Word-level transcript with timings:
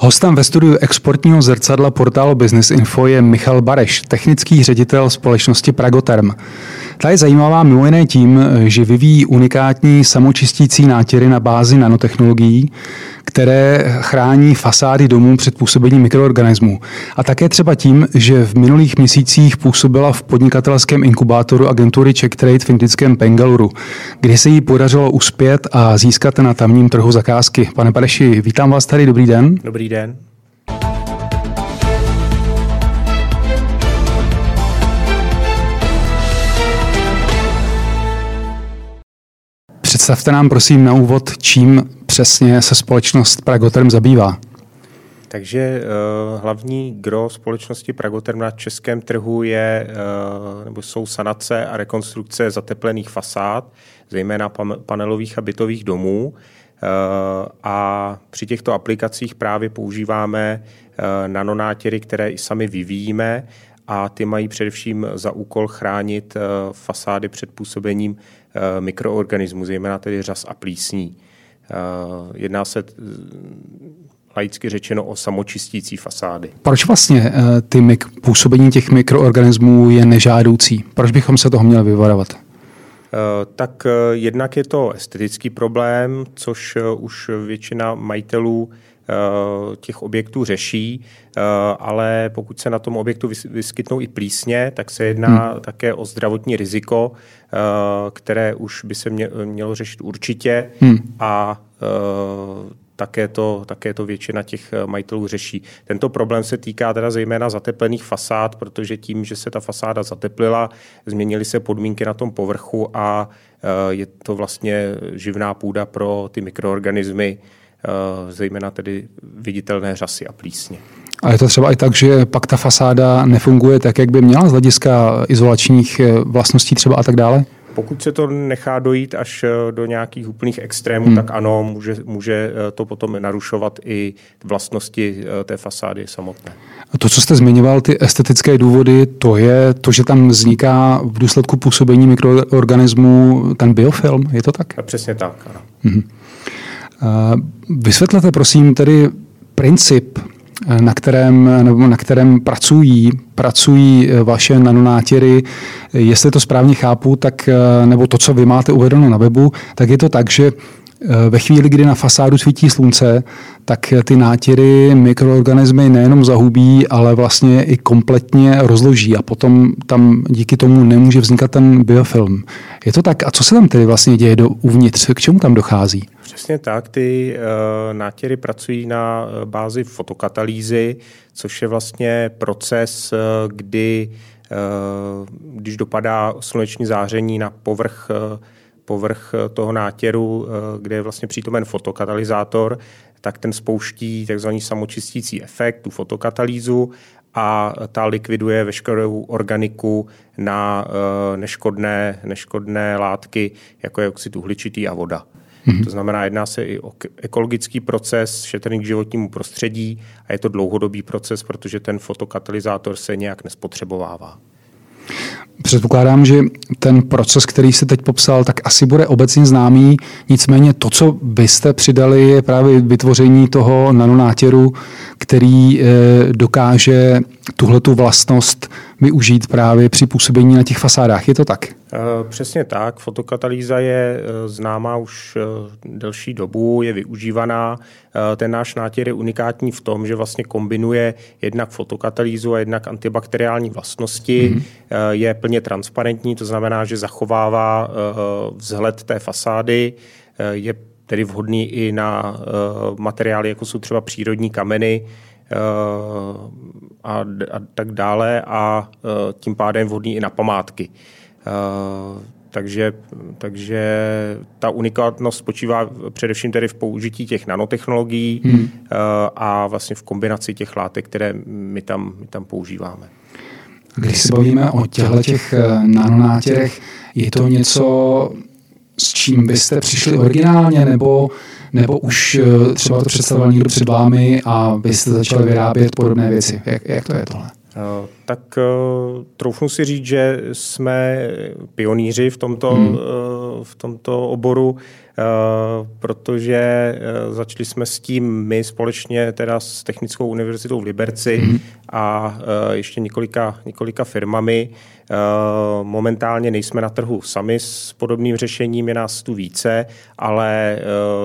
Hostem 0.00 0.34
ve 0.34 0.44
studiu 0.44 0.76
exportního 0.80 1.42
zrcadla 1.42 1.90
portálu 1.90 2.34
Business 2.34 2.70
Info 2.70 3.06
je 3.06 3.22
Michal 3.22 3.62
Bareš, 3.62 4.02
technický 4.08 4.62
ředitel 4.62 5.10
společnosti 5.10 5.72
Pragoterm. 5.72 6.30
Ta 6.98 7.10
je 7.10 7.16
zajímavá 7.16 7.62
mimo 7.62 7.84
jiné 7.84 8.06
tím, 8.06 8.40
že 8.64 8.84
vyvíjí 8.84 9.26
unikátní 9.26 10.04
samočistící 10.04 10.86
nátěry 10.86 11.28
na 11.28 11.40
bázi 11.40 11.78
nanotechnologií, 11.78 12.72
které 13.28 13.84
chrání 14.00 14.54
fasády 14.54 15.08
domů 15.08 15.36
před 15.36 15.58
působením 15.58 16.02
mikroorganismů. 16.02 16.80
A 17.16 17.24
také 17.24 17.48
třeba 17.48 17.74
tím, 17.74 18.08
že 18.14 18.44
v 18.44 18.54
minulých 18.54 18.98
měsících 18.98 19.56
působila 19.56 20.12
v 20.12 20.22
podnikatelském 20.22 21.04
inkubátoru 21.04 21.68
agentury 21.68 22.14
Czech 22.14 22.30
Trade 22.30 22.58
v 22.58 22.70
indickém 22.70 23.16
Bengaluru, 23.16 23.70
kde 24.20 24.38
se 24.38 24.48
jí 24.48 24.60
podařilo 24.60 25.10
uspět 25.10 25.66
a 25.72 25.98
získat 25.98 26.38
na 26.38 26.54
tamním 26.54 26.88
trhu 26.88 27.12
zakázky. 27.12 27.68
Pane 27.74 27.92
Pareši, 27.92 28.40
vítám 28.40 28.70
vás 28.70 28.86
tady, 28.86 29.06
dobrý 29.06 29.26
den. 29.26 29.54
Dobrý 29.64 29.88
den. 29.88 30.27
Představte 39.98 40.32
nám 40.32 40.48
prosím 40.48 40.84
na 40.84 40.92
úvod, 40.92 41.38
čím 41.38 41.90
přesně 42.06 42.62
se 42.62 42.74
společnost 42.74 43.42
Pragoterm 43.44 43.90
zabývá. 43.90 44.38
Takže 45.28 45.82
uh, 45.82 46.40
hlavní 46.40 46.96
gro 47.00 47.30
společnosti 47.30 47.92
Pragoterm 47.92 48.38
na 48.38 48.50
českém 48.50 49.00
trhu 49.00 49.42
je, 49.42 49.86
uh, 49.90 50.64
nebo 50.64 50.82
jsou 50.82 51.06
sanace 51.06 51.66
a 51.66 51.76
rekonstrukce 51.76 52.50
zateplených 52.50 53.08
fasád, 53.08 53.72
zejména 54.10 54.48
panelových 54.86 55.38
a 55.38 55.40
bytových 55.40 55.84
domů. 55.84 56.28
Uh, 56.28 56.38
a 57.62 58.18
při 58.30 58.46
těchto 58.46 58.72
aplikacích 58.72 59.34
právě 59.34 59.70
používáme 59.70 60.62
nanonátěry, 61.26 62.00
které 62.00 62.30
i 62.30 62.38
sami 62.38 62.66
vyvíjíme 62.66 63.46
a 63.88 64.08
ty 64.08 64.24
mají 64.24 64.48
především 64.48 65.06
za 65.14 65.30
úkol 65.30 65.68
chránit 65.68 66.36
fasády 66.72 67.28
před 67.28 67.50
působením 67.52 68.16
mikroorganismů, 68.80 69.64
zejména 69.64 69.98
tedy 69.98 70.22
řas 70.22 70.46
a 70.48 70.54
plísní. 70.54 71.16
Eh, 71.70 71.74
jedná 72.34 72.64
se 72.64 72.78
eh, 72.78 73.02
laicky 74.36 74.68
řečeno 74.68 75.04
o 75.04 75.16
samočistící 75.16 75.96
fasády. 75.96 76.50
Proč 76.62 76.86
vlastně 76.86 77.32
eh, 77.34 77.60
ty 77.60 77.80
mik- 77.80 78.20
působení 78.20 78.70
těch 78.70 78.90
mikroorganismů 78.90 79.90
je 79.90 80.06
nežádoucí? 80.06 80.84
Proč 80.94 81.10
bychom 81.10 81.38
se 81.38 81.50
toho 81.50 81.64
měli 81.64 81.84
vyvarovat? 81.84 82.28
Tak 83.56 83.86
jednak 84.12 84.56
je 84.56 84.64
to 84.64 84.92
estetický 84.92 85.50
problém, 85.50 86.24
což 86.34 86.76
už 86.98 87.30
většina 87.46 87.94
majitelů 87.94 88.70
těch 89.80 90.02
objektů 90.02 90.44
řeší, 90.44 91.04
ale 91.78 92.30
pokud 92.34 92.60
se 92.60 92.70
na 92.70 92.78
tom 92.78 92.96
objektu 92.96 93.30
vyskytnou 93.50 94.00
i 94.00 94.08
plísně, 94.08 94.72
tak 94.74 94.90
se 94.90 95.04
jedná 95.04 95.52
hmm. 95.52 95.60
také 95.60 95.94
o 95.94 96.04
zdravotní 96.04 96.56
riziko, 96.56 97.12
které 98.12 98.54
už 98.54 98.84
by 98.84 98.94
se 98.94 99.10
mělo 99.44 99.74
řešit 99.74 100.00
určitě 100.00 100.70
hmm. 100.80 101.14
a 101.20 101.62
také 102.96 103.28
to, 103.28 103.62
také 103.66 103.94
to 103.94 104.06
většina 104.06 104.42
těch 104.42 104.74
majitelů 104.86 105.26
řeší. 105.26 105.62
Tento 105.84 106.08
problém 106.08 106.44
se 106.44 106.56
týká 106.56 106.94
teda 106.94 107.10
zejména 107.10 107.50
zateplených 107.50 108.04
fasád, 108.04 108.56
protože 108.56 108.96
tím, 108.96 109.24
že 109.24 109.36
se 109.36 109.50
ta 109.50 109.60
fasáda 109.60 110.02
zateplila, 110.02 110.70
změnily 111.06 111.44
se 111.44 111.60
podmínky 111.60 112.04
na 112.04 112.14
tom 112.14 112.30
povrchu 112.30 112.90
a 112.94 113.28
je 113.90 114.06
to 114.06 114.34
vlastně 114.34 114.86
živná 115.12 115.54
půda 115.54 115.86
pro 115.86 116.28
ty 116.32 116.40
mikroorganismy, 116.40 117.38
Eh, 117.38 117.67
zejména 118.28 118.70
tedy 118.70 119.08
viditelné 119.22 119.96
řasy 119.96 120.26
a 120.26 120.32
plísně. 120.32 120.78
A 121.22 121.32
je 121.32 121.38
to 121.38 121.46
třeba 121.46 121.72
i 121.72 121.76
tak, 121.76 121.94
že 121.94 122.26
pak 122.26 122.46
ta 122.46 122.56
fasáda 122.56 123.26
nefunguje 123.26 123.78
tak, 123.78 123.98
jak 123.98 124.10
by 124.10 124.22
měla 124.22 124.48
z 124.48 124.50
hlediska 124.50 125.24
izolačních 125.28 126.00
eh, 126.00 126.12
vlastností 126.24 126.74
třeba 126.74 126.96
a 126.96 127.02
tak 127.02 127.16
dále? 127.16 127.44
Pokud 127.74 128.02
se 128.02 128.12
to 128.12 128.26
nechá 128.26 128.78
dojít 128.78 129.14
až 129.14 129.44
eh, 129.44 129.72
do 129.72 129.86
nějakých 129.86 130.28
úplných 130.28 130.58
extrémů, 130.58 131.06
hmm. 131.06 131.16
tak 131.16 131.30
ano, 131.30 131.64
může, 131.64 131.96
může 132.04 132.52
to 132.74 132.84
potom 132.84 133.16
narušovat 133.22 133.78
i 133.84 134.14
vlastnosti 134.44 135.24
té 135.44 135.56
fasády 135.56 136.06
samotné. 136.06 136.52
A 136.92 136.98
to, 136.98 137.08
co 137.08 137.20
jste 137.20 137.36
zmiňoval, 137.36 137.80
ty 137.80 137.96
estetické 138.00 138.58
důvody, 138.58 139.06
to 139.06 139.36
je 139.36 139.74
to, 139.74 139.92
že 139.92 140.04
tam 140.04 140.28
vzniká 140.28 141.00
v 141.04 141.18
důsledku 141.18 141.56
působení 141.56 142.06
mikroorganismů 142.06 143.44
ten 143.54 143.74
biofilm, 143.74 144.24
je 144.32 144.42
to 144.42 144.52
tak? 144.52 144.78
A 144.78 144.82
přesně 144.82 145.14
tak, 145.14 145.46
ano. 145.50 145.60
Hmm. 145.82 146.02
Vysvětlete 147.68 148.32
prosím 148.32 148.74
tedy 148.74 149.10
princip, 149.54 150.18
na 150.80 150.94
kterém, 150.94 151.50
nebo 151.62 151.86
na 151.86 151.96
kterém 151.96 152.40
pracují, 152.40 153.10
pracují 153.34 154.10
vaše 154.24 154.58
nanonátěry. 154.58 155.42
Jestli 155.92 156.30
to 156.30 156.40
správně 156.40 156.74
chápu, 156.74 157.16
tak, 157.16 157.48
nebo 157.84 158.06
to, 158.06 158.18
co 158.18 158.34
vy 158.34 158.46
máte 158.46 158.72
uvedeno 158.72 159.08
na 159.08 159.16
webu, 159.16 159.52
tak 159.74 159.88
je 159.88 159.98
to 159.98 160.08
tak, 160.08 160.30
že 160.30 160.52
Eh, 161.02 161.30
ve 161.30 161.38
chvíli, 161.38 161.68
kdy 161.68 161.84
na 161.84 161.94
fasádu 161.94 162.38
svítí 162.38 162.70
slunce, 162.70 163.22
tak 163.64 163.94
ty 164.04 164.16
nátěry 164.16 164.94
mikroorganismy 164.94 165.88
nejenom 165.88 166.24
zahubí, 166.24 166.88
ale 166.88 167.14
vlastně 167.14 167.62
i 167.62 167.76
kompletně 167.76 168.56
rozloží 168.58 169.16
a 169.16 169.22
potom 169.22 169.72
tam 169.86 170.24
díky 170.28 170.56
tomu 170.56 170.84
nemůže 170.84 171.20
vznikat 171.20 171.50
ten 171.50 171.84
biofilm. 171.84 172.42
Je 172.86 172.92
to 172.92 173.02
tak? 173.02 173.26
A 173.26 173.30
co 173.30 173.44
se 173.44 173.54
tam 173.54 173.68
tedy 173.68 173.86
vlastně 173.86 174.16
děje 174.16 174.36
do 174.36 174.48
uvnitř? 174.48 175.10
K 175.14 175.20
čemu 175.20 175.38
tam 175.38 175.54
dochází? 175.54 176.08
Přesně 176.38 176.58
tak. 176.58 176.88
Ty 176.88 177.36
uh, 177.36 177.94
nátěry 177.94 178.36
pracují 178.36 178.86
na 178.86 179.26
eh, 179.26 179.46
bázi 179.46 179.84
fotokatalýzy, 179.84 180.96
což 181.32 181.62
je 181.62 181.68
vlastně 181.68 182.30
proces, 182.38 183.12
uh, 183.12 183.18
kdy 183.46 184.10
když 185.40 185.76
dopadá 185.76 186.34
sluneční 186.40 186.86
záření 186.86 187.38
na 187.38 187.50
povrch 187.50 188.10
povrch 188.88 189.34
eh, 189.34 189.48
toho 189.48 189.72
nátěru, 189.72 190.46
eh, 190.48 190.78
kde 190.80 190.96
je 190.96 191.02
vlastně 191.02 191.28
přítomen 191.28 191.64
fotokatalyzátor, 191.64 192.78
tak 193.20 193.38
ten 193.38 193.52
spouští 193.52 194.26
takzvaný 194.26 194.60
samočistící 194.60 195.42
efekt, 195.42 195.82
tu 195.82 195.90
fotokatalýzu 195.90 196.90
a 197.34 197.74
ta 197.92 198.06
likviduje 198.06 198.64
veškerou 198.64 199.20
organiku 199.28 200.06
na 200.38 200.86
eh, 200.88 201.36
neškodné, 201.36 202.20
neškodné 202.24 202.96
látky, 202.96 203.50
jako 203.82 204.00
je 204.00 204.08
oxid 204.08 204.36
uhličitý 204.36 204.88
a 204.88 204.94
voda. 204.94 205.26
Mm-hmm. 205.68 205.84
To 205.84 205.90
znamená, 205.90 206.24
jedná 206.24 206.46
se 206.46 206.64
i 206.64 206.80
o 206.80 206.92
ekologický 207.16 207.80
proces 207.80 208.42
šetrný 208.42 208.80
k 208.80 208.86
životnímu 208.86 209.28
prostředí 209.28 210.00
a 210.28 210.32
je 210.32 210.38
to 210.38 210.48
dlouhodobý 210.48 211.02
proces, 211.02 211.42
protože 211.42 211.80
ten 211.80 211.98
fotokatalyzátor 211.98 212.96
se 212.96 213.16
nějak 213.16 213.44
nespotřebovává. 213.44 214.38
Předpokládám, 215.62 216.26
že 216.26 216.40
ten 216.78 217.02
proces, 217.02 217.46
který 217.46 217.72
jste 217.72 217.86
teď 217.86 218.02
popsal, 218.02 218.44
tak 218.44 218.60
asi 218.64 218.86
bude 218.86 219.06
obecně 219.06 219.46
známý. 219.46 219.96
Nicméně 220.28 220.72
to, 220.72 220.90
co 220.90 221.18
vy 221.22 221.48
jste 221.48 221.72
přidali, 221.72 222.28
je 222.28 222.42
právě 222.42 222.80
vytvoření 222.80 223.48
toho 223.48 223.92
nanonátěru, 223.92 224.72
který 225.18 225.80
eh, 225.80 225.84
dokáže 226.32 227.20
tuhle 227.56 227.80
tu 227.80 227.94
vlastnost 227.94 228.70
využít 229.00 229.46
právě 229.46 229.88
při 229.88 230.06
působení 230.06 230.54
na 230.54 230.62
těch 230.62 230.78
fasádách. 230.78 231.28
Je 231.28 231.34
to 231.34 231.44
tak? 231.44 231.66
Eh, 231.92 231.98
přesně 232.28 232.64
tak. 232.64 232.98
Fotokatalýza 232.98 233.78
je 233.78 234.20
eh, 234.20 234.48
známá 234.48 234.96
už 234.96 235.38
delší 235.84 236.34
dobu, 236.34 236.82
je 236.82 236.92
využívaná. 236.92 237.78
Ten 238.36 238.50
náš 238.50 238.74
nátěr 238.74 239.08
je 239.08 239.12
unikátní 239.12 239.72
v 239.72 239.80
tom, 239.80 240.06
že 240.06 240.14
vlastně 240.14 240.44
kombinuje 240.44 241.14
jednak 241.42 241.70
fotokatalýzu 241.70 242.54
a 242.54 242.58
jednak 242.58 242.88
antibakteriální 242.88 243.70
vlastnosti. 243.70 244.54
Mm-hmm. 244.54 245.10
Je 245.10 245.34
plně 245.34 245.60
transparentní, 245.60 246.36
to 246.36 246.44
znamená, 246.44 246.84
že 246.84 246.96
zachovává 246.96 247.90
vzhled 248.56 249.02
té 249.02 249.18
fasády, 249.18 249.92
je 250.52 250.74
tedy 251.06 251.24
vhodný 251.24 251.66
i 251.68 251.92
na 251.92 252.40
materiály, 252.98 253.48
jako 253.48 253.64
jsou 253.64 253.78
třeba 253.78 254.00
přírodní 254.00 254.50
kameny, 254.50 255.04
a, 257.04 257.20
a 257.50 257.58
tak 257.74 257.92
dále 257.92 258.42
a 258.46 258.90
e, 258.92 259.32
tím 259.32 259.54
pádem 259.54 259.88
vhodný 259.88 260.16
i 260.16 260.20
na 260.20 260.30
památky. 260.30 260.88
E, 260.88 261.50
takže, 262.50 262.92
takže 263.38 263.82
ta 264.58 264.70
unikátnost 264.70 265.38
spočívá 265.38 265.90
především 266.10 266.52
tedy 266.52 266.68
v 266.68 266.74
použití 266.74 267.26
těch 267.26 267.46
nanotechnologií 267.46 268.40
hmm. 268.44 268.68
A 269.36 269.66
vlastně 269.66 269.96
v 269.96 270.02
kombinaci 270.02 270.54
těch 270.54 270.76
látek, 270.76 271.04
které 271.04 271.34
my 271.46 271.82
tam, 271.82 272.12
my 272.18 272.26
tam 272.26 272.44
používáme. 272.44 273.08
Když 273.96 274.22
se 274.22 274.32
bavíme 274.32 274.70
o 274.70 274.86
těchto 274.86 275.22
těch 275.22 275.54
nanonátěrech, 275.86 276.80
je 277.14 277.30
to 277.30 277.48
něco, 277.48 278.32
s 279.00 279.12
čím 279.12 279.46
byste 279.46 279.80
přišli 279.80 280.18
originálně, 280.18 280.84
nebo 280.84 281.30
nebo 281.72 281.98
už 281.98 282.40
eh, 282.42 282.74
třeba 282.74 282.98
to 282.98 283.04
představoval 283.04 283.52
někdo 283.52 283.68
před 283.68 283.88
vámi 283.88 284.42
a 284.44 284.76
vy 284.76 284.94
jste 284.94 285.10
začali 285.10 285.44
vyrábět 285.44 285.96
podobné 285.96 286.30
věci? 286.30 286.62
Jak, 286.66 286.88
jak 286.88 287.04
to 287.04 287.16
je 287.16 287.24
tohle? 287.26 287.50
Eh, 287.78 288.08
tak 288.24 288.58
uh, 288.58 289.24
troufnu 289.36 289.68
si 289.68 289.84
říct, 289.84 290.06
že 290.06 290.40
jsme 290.52 291.28
pionýři 291.74 292.30
v 292.30 292.36
tomto, 292.36 292.74
hmm. 292.74 292.88
uh, 292.88 292.98
v 293.62 293.74
tomto 293.74 294.28
oboru, 294.28 294.70
uh, 294.70 294.78
protože 295.98 296.94
začali 297.30 297.64
jsme 297.64 297.86
s 297.86 298.00
tím 298.00 298.44
my 298.44 298.64
společně 298.64 299.32
teda 299.32 299.60
s 299.60 299.82
Technickou 299.84 300.28
univerzitou 300.28 300.80
v 300.80 300.84
Liberci 300.84 301.36
hmm. 301.36 301.58
a 301.92 302.38
ještě 302.72 303.00
několika, 303.00 303.60
několika 303.66 304.04
firmami. 304.04 304.70
Momentálně 305.82 306.50
nejsme 306.50 306.80
na 306.80 306.88
trhu 306.88 307.22
sami 307.22 307.60
s 307.60 307.92
podobným 307.92 308.36
řešením, 308.36 308.88
je 308.88 308.94
nás 308.94 309.22
tu 309.22 309.34
více, 309.34 309.86
ale 310.18 310.78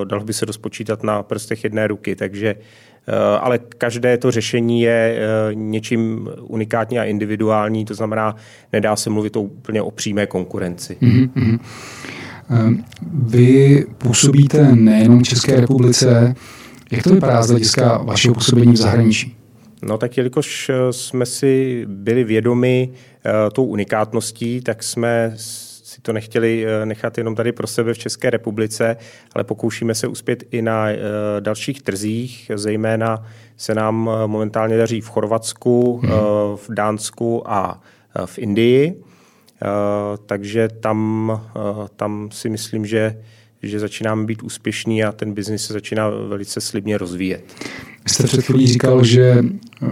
dalo 0.04 0.24
by 0.24 0.32
se 0.32 0.46
dospočítat 0.46 1.02
na 1.02 1.22
prstech 1.22 1.64
jedné 1.64 1.86
ruky, 1.86 2.16
takže 2.16 2.56
Eh, 2.56 2.93
ale 3.40 3.58
každé 3.58 4.18
to 4.18 4.30
řešení 4.30 4.82
je 4.82 5.18
eh, 5.18 5.54
něčím 5.54 6.28
unikátní 6.42 6.98
a 6.98 7.04
individuální, 7.04 7.84
to 7.84 7.94
znamená, 7.94 8.36
nedá 8.72 8.96
se 8.96 9.10
mluvit 9.10 9.36
o 9.36 9.40
úplně 9.40 9.82
o 9.82 9.90
přímé 9.90 10.26
konkurenci. 10.26 10.96
Mm-hmm. 11.02 11.58
Vy 13.12 13.84
působíte 13.98 14.74
nejenom 14.74 15.18
v 15.18 15.22
České 15.22 15.60
republice, 15.60 16.34
jak 16.90 17.02
to 17.02 17.14
vypadá 17.14 17.42
z 17.42 17.50
hlediska 17.50 17.98
vašeho 17.98 18.34
působení 18.34 18.72
v 18.72 18.76
zahraničí? 18.76 19.36
No 19.82 19.98
tak 19.98 20.16
jelikož 20.16 20.70
jsme 20.90 21.26
si 21.26 21.84
byli 21.88 22.24
vědomi 22.24 22.88
uh, 22.88 23.32
tou 23.52 23.64
unikátností, 23.64 24.60
tak 24.60 24.82
jsme 24.82 25.32
to 26.04 26.12
nechtěli 26.12 26.66
eh, 26.66 26.86
nechat 26.86 27.18
jenom 27.18 27.34
tady 27.34 27.52
pro 27.52 27.66
sebe 27.66 27.94
v 27.94 27.98
České 27.98 28.30
republice, 28.30 28.96
ale 29.34 29.44
pokoušíme 29.44 29.94
se 29.94 30.06
uspět 30.06 30.44
i 30.50 30.62
na 30.62 30.88
eh, 30.88 30.98
dalších 31.40 31.82
trzích, 31.82 32.50
zejména 32.54 33.26
se 33.56 33.74
nám 33.74 34.10
eh, 34.12 34.26
momentálně 34.26 34.78
daří 34.78 35.00
v 35.00 35.08
Chorvatsku, 35.08 35.98
hmm. 35.98 36.12
v 36.56 36.66
Dánsku 36.70 37.50
a 37.50 37.80
v 38.24 38.38
Indii. 38.38 39.02
Takže 40.26 40.68
tam, 40.68 41.40
tam 41.96 42.30
si 42.32 42.48
myslím, 42.48 42.86
že 42.86 43.16
že 43.62 43.80
začínáme 43.80 44.24
být 44.24 44.42
úspěšní 44.42 45.04
a 45.04 45.12
ten 45.12 45.32
biznis 45.32 45.66
se 45.66 45.72
začíná 45.72 46.08
velice 46.08 46.60
slibně 46.60 46.98
rozvíjet. 46.98 47.44
Vy 48.04 48.10
jste 48.10 48.24
před 48.24 48.42
chvílí 48.42 48.66
říkal, 48.66 49.04
že 49.04 49.44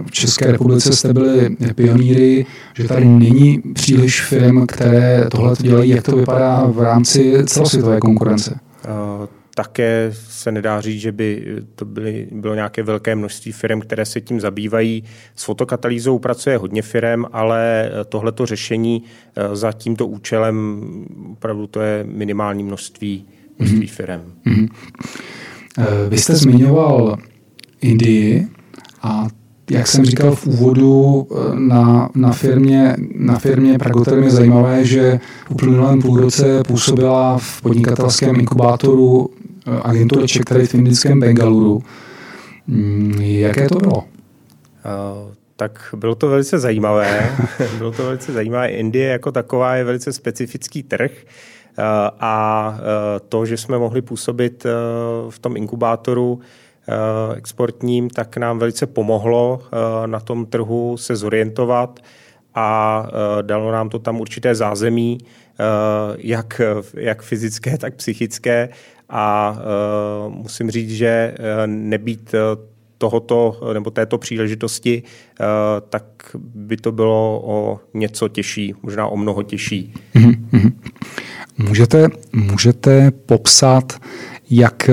v 0.05 0.11
České 0.11 0.51
republice 0.51 0.93
jste 0.95 1.13
byli 1.13 1.55
pionýry, 1.75 2.45
že 2.75 2.87
tady 2.87 3.05
není 3.05 3.61
příliš 3.73 4.21
firm, 4.21 4.67
které 4.67 5.25
tohle 5.31 5.55
dělají. 5.59 5.89
Jak 5.89 6.03
to 6.03 6.15
vypadá 6.15 6.65
v 6.65 6.81
rámci 6.81 7.43
celosvětové 7.45 7.99
konkurence? 7.99 8.59
Uh, 8.85 9.25
také 9.55 10.13
se 10.13 10.51
nedá 10.51 10.81
říct, 10.81 11.01
že 11.01 11.11
by 11.11 11.45
to 11.75 11.85
byly, 11.85 12.27
bylo 12.31 12.55
nějaké 12.55 12.83
velké 12.83 13.15
množství 13.15 13.51
firm, 13.51 13.81
které 13.81 14.05
se 14.05 14.21
tím 14.21 14.39
zabývají. 14.39 15.03
S 15.35 15.43
fotokatalýzou 15.43 16.19
pracuje 16.19 16.57
hodně 16.57 16.81
firm, 16.81 17.25
ale 17.31 17.91
tohleto 18.09 18.45
řešení 18.45 19.03
uh, 19.03 19.55
za 19.55 19.71
tímto 19.71 20.07
účelem 20.07 20.85
opravdu 21.31 21.67
to 21.67 21.81
je 21.81 22.03
minimální 22.07 22.63
množství, 22.63 23.25
množství 23.59 23.87
mm-hmm. 23.87 23.91
firm. 23.91 24.21
Mm-hmm. 24.47 24.67
Vy 26.09 26.17
jste 26.17 26.35
zmiňoval 26.35 27.17
Indii 27.83 28.47
a 29.01 29.27
jak 29.71 29.87
jsem 29.87 30.05
říkal 30.05 30.35
v 30.35 30.47
úvodu, 30.47 31.27
eh, 31.31 31.59
na, 31.59 32.09
na 32.15 32.31
firmě, 32.31 32.95
na 33.15 33.39
firmě 33.39 33.77
Pragoterm 33.77 34.23
je 34.23 34.29
zajímavé, 34.29 34.85
že 34.85 35.19
v 35.45 35.51
uplynulém 35.51 36.01
půlroce 36.01 36.63
působila 36.67 37.37
v 37.37 37.61
podnikatelském 37.61 38.35
inkubátoru 38.35 39.29
eh, 39.67 39.79
agentura 39.83 40.27
Czech 40.27 40.45
Trade 40.45 40.65
v 40.65 40.73
indickém 40.73 41.19
Bengaluru. 41.19 41.83
Mm, 42.67 43.15
jaké 43.21 43.69
to 43.69 43.75
bylo? 43.75 43.97
Uh, 43.97 44.03
tak 45.55 45.95
bylo 45.97 46.15
to 46.15 46.27
velice 46.27 46.59
zajímavé. 46.59 47.35
bylo 47.77 47.91
to 47.91 48.03
velice 48.03 48.33
zajímavé. 48.33 48.67
Indie 48.67 49.07
jako 49.07 49.31
taková 49.31 49.75
je 49.75 49.83
velice 49.83 50.13
specifický 50.13 50.83
trh 50.83 51.11
a 52.19 52.77
to, 53.29 53.45
že 53.45 53.57
jsme 53.57 53.77
mohli 53.77 54.01
působit 54.01 54.65
v 55.29 55.39
tom 55.39 55.57
inkubátoru, 55.57 56.39
exportním, 57.35 58.09
tak 58.09 58.37
nám 58.37 58.59
velice 58.59 58.87
pomohlo 58.87 59.59
eh, 59.63 60.07
na 60.07 60.19
tom 60.19 60.45
trhu 60.45 60.97
se 60.97 61.15
zorientovat 61.15 61.99
a 62.55 63.07
eh, 63.07 63.43
dalo 63.43 63.71
nám 63.71 63.89
to 63.89 63.99
tam 63.99 64.21
určité 64.21 64.55
zázemí, 64.55 65.17
jak, 66.17 66.61
jak 66.97 67.21
fyzické, 67.21 67.77
tak 67.83 67.95
psychické 67.95 68.69
a 69.09 69.57
musím 70.27 70.71
říct, 70.71 70.91
že 70.91 71.35
nebýt 71.65 72.35
tohoto 72.97 73.59
nebo 73.73 73.91
této 73.91 74.17
příležitosti, 74.17 75.03
tak 75.89 76.03
by 76.43 76.77
to 76.77 76.91
bylo 76.91 77.41
o 77.45 77.79
něco 77.93 78.27
těžší, 78.27 78.75
možná 78.83 79.07
o 79.07 79.17
mnoho 79.17 79.43
těžší. 79.43 79.93
Mm-hmm. 80.15 80.71
Můžete, 81.57 82.07
můžete 82.33 83.11
popsat, 83.11 83.93
jak 84.49 84.89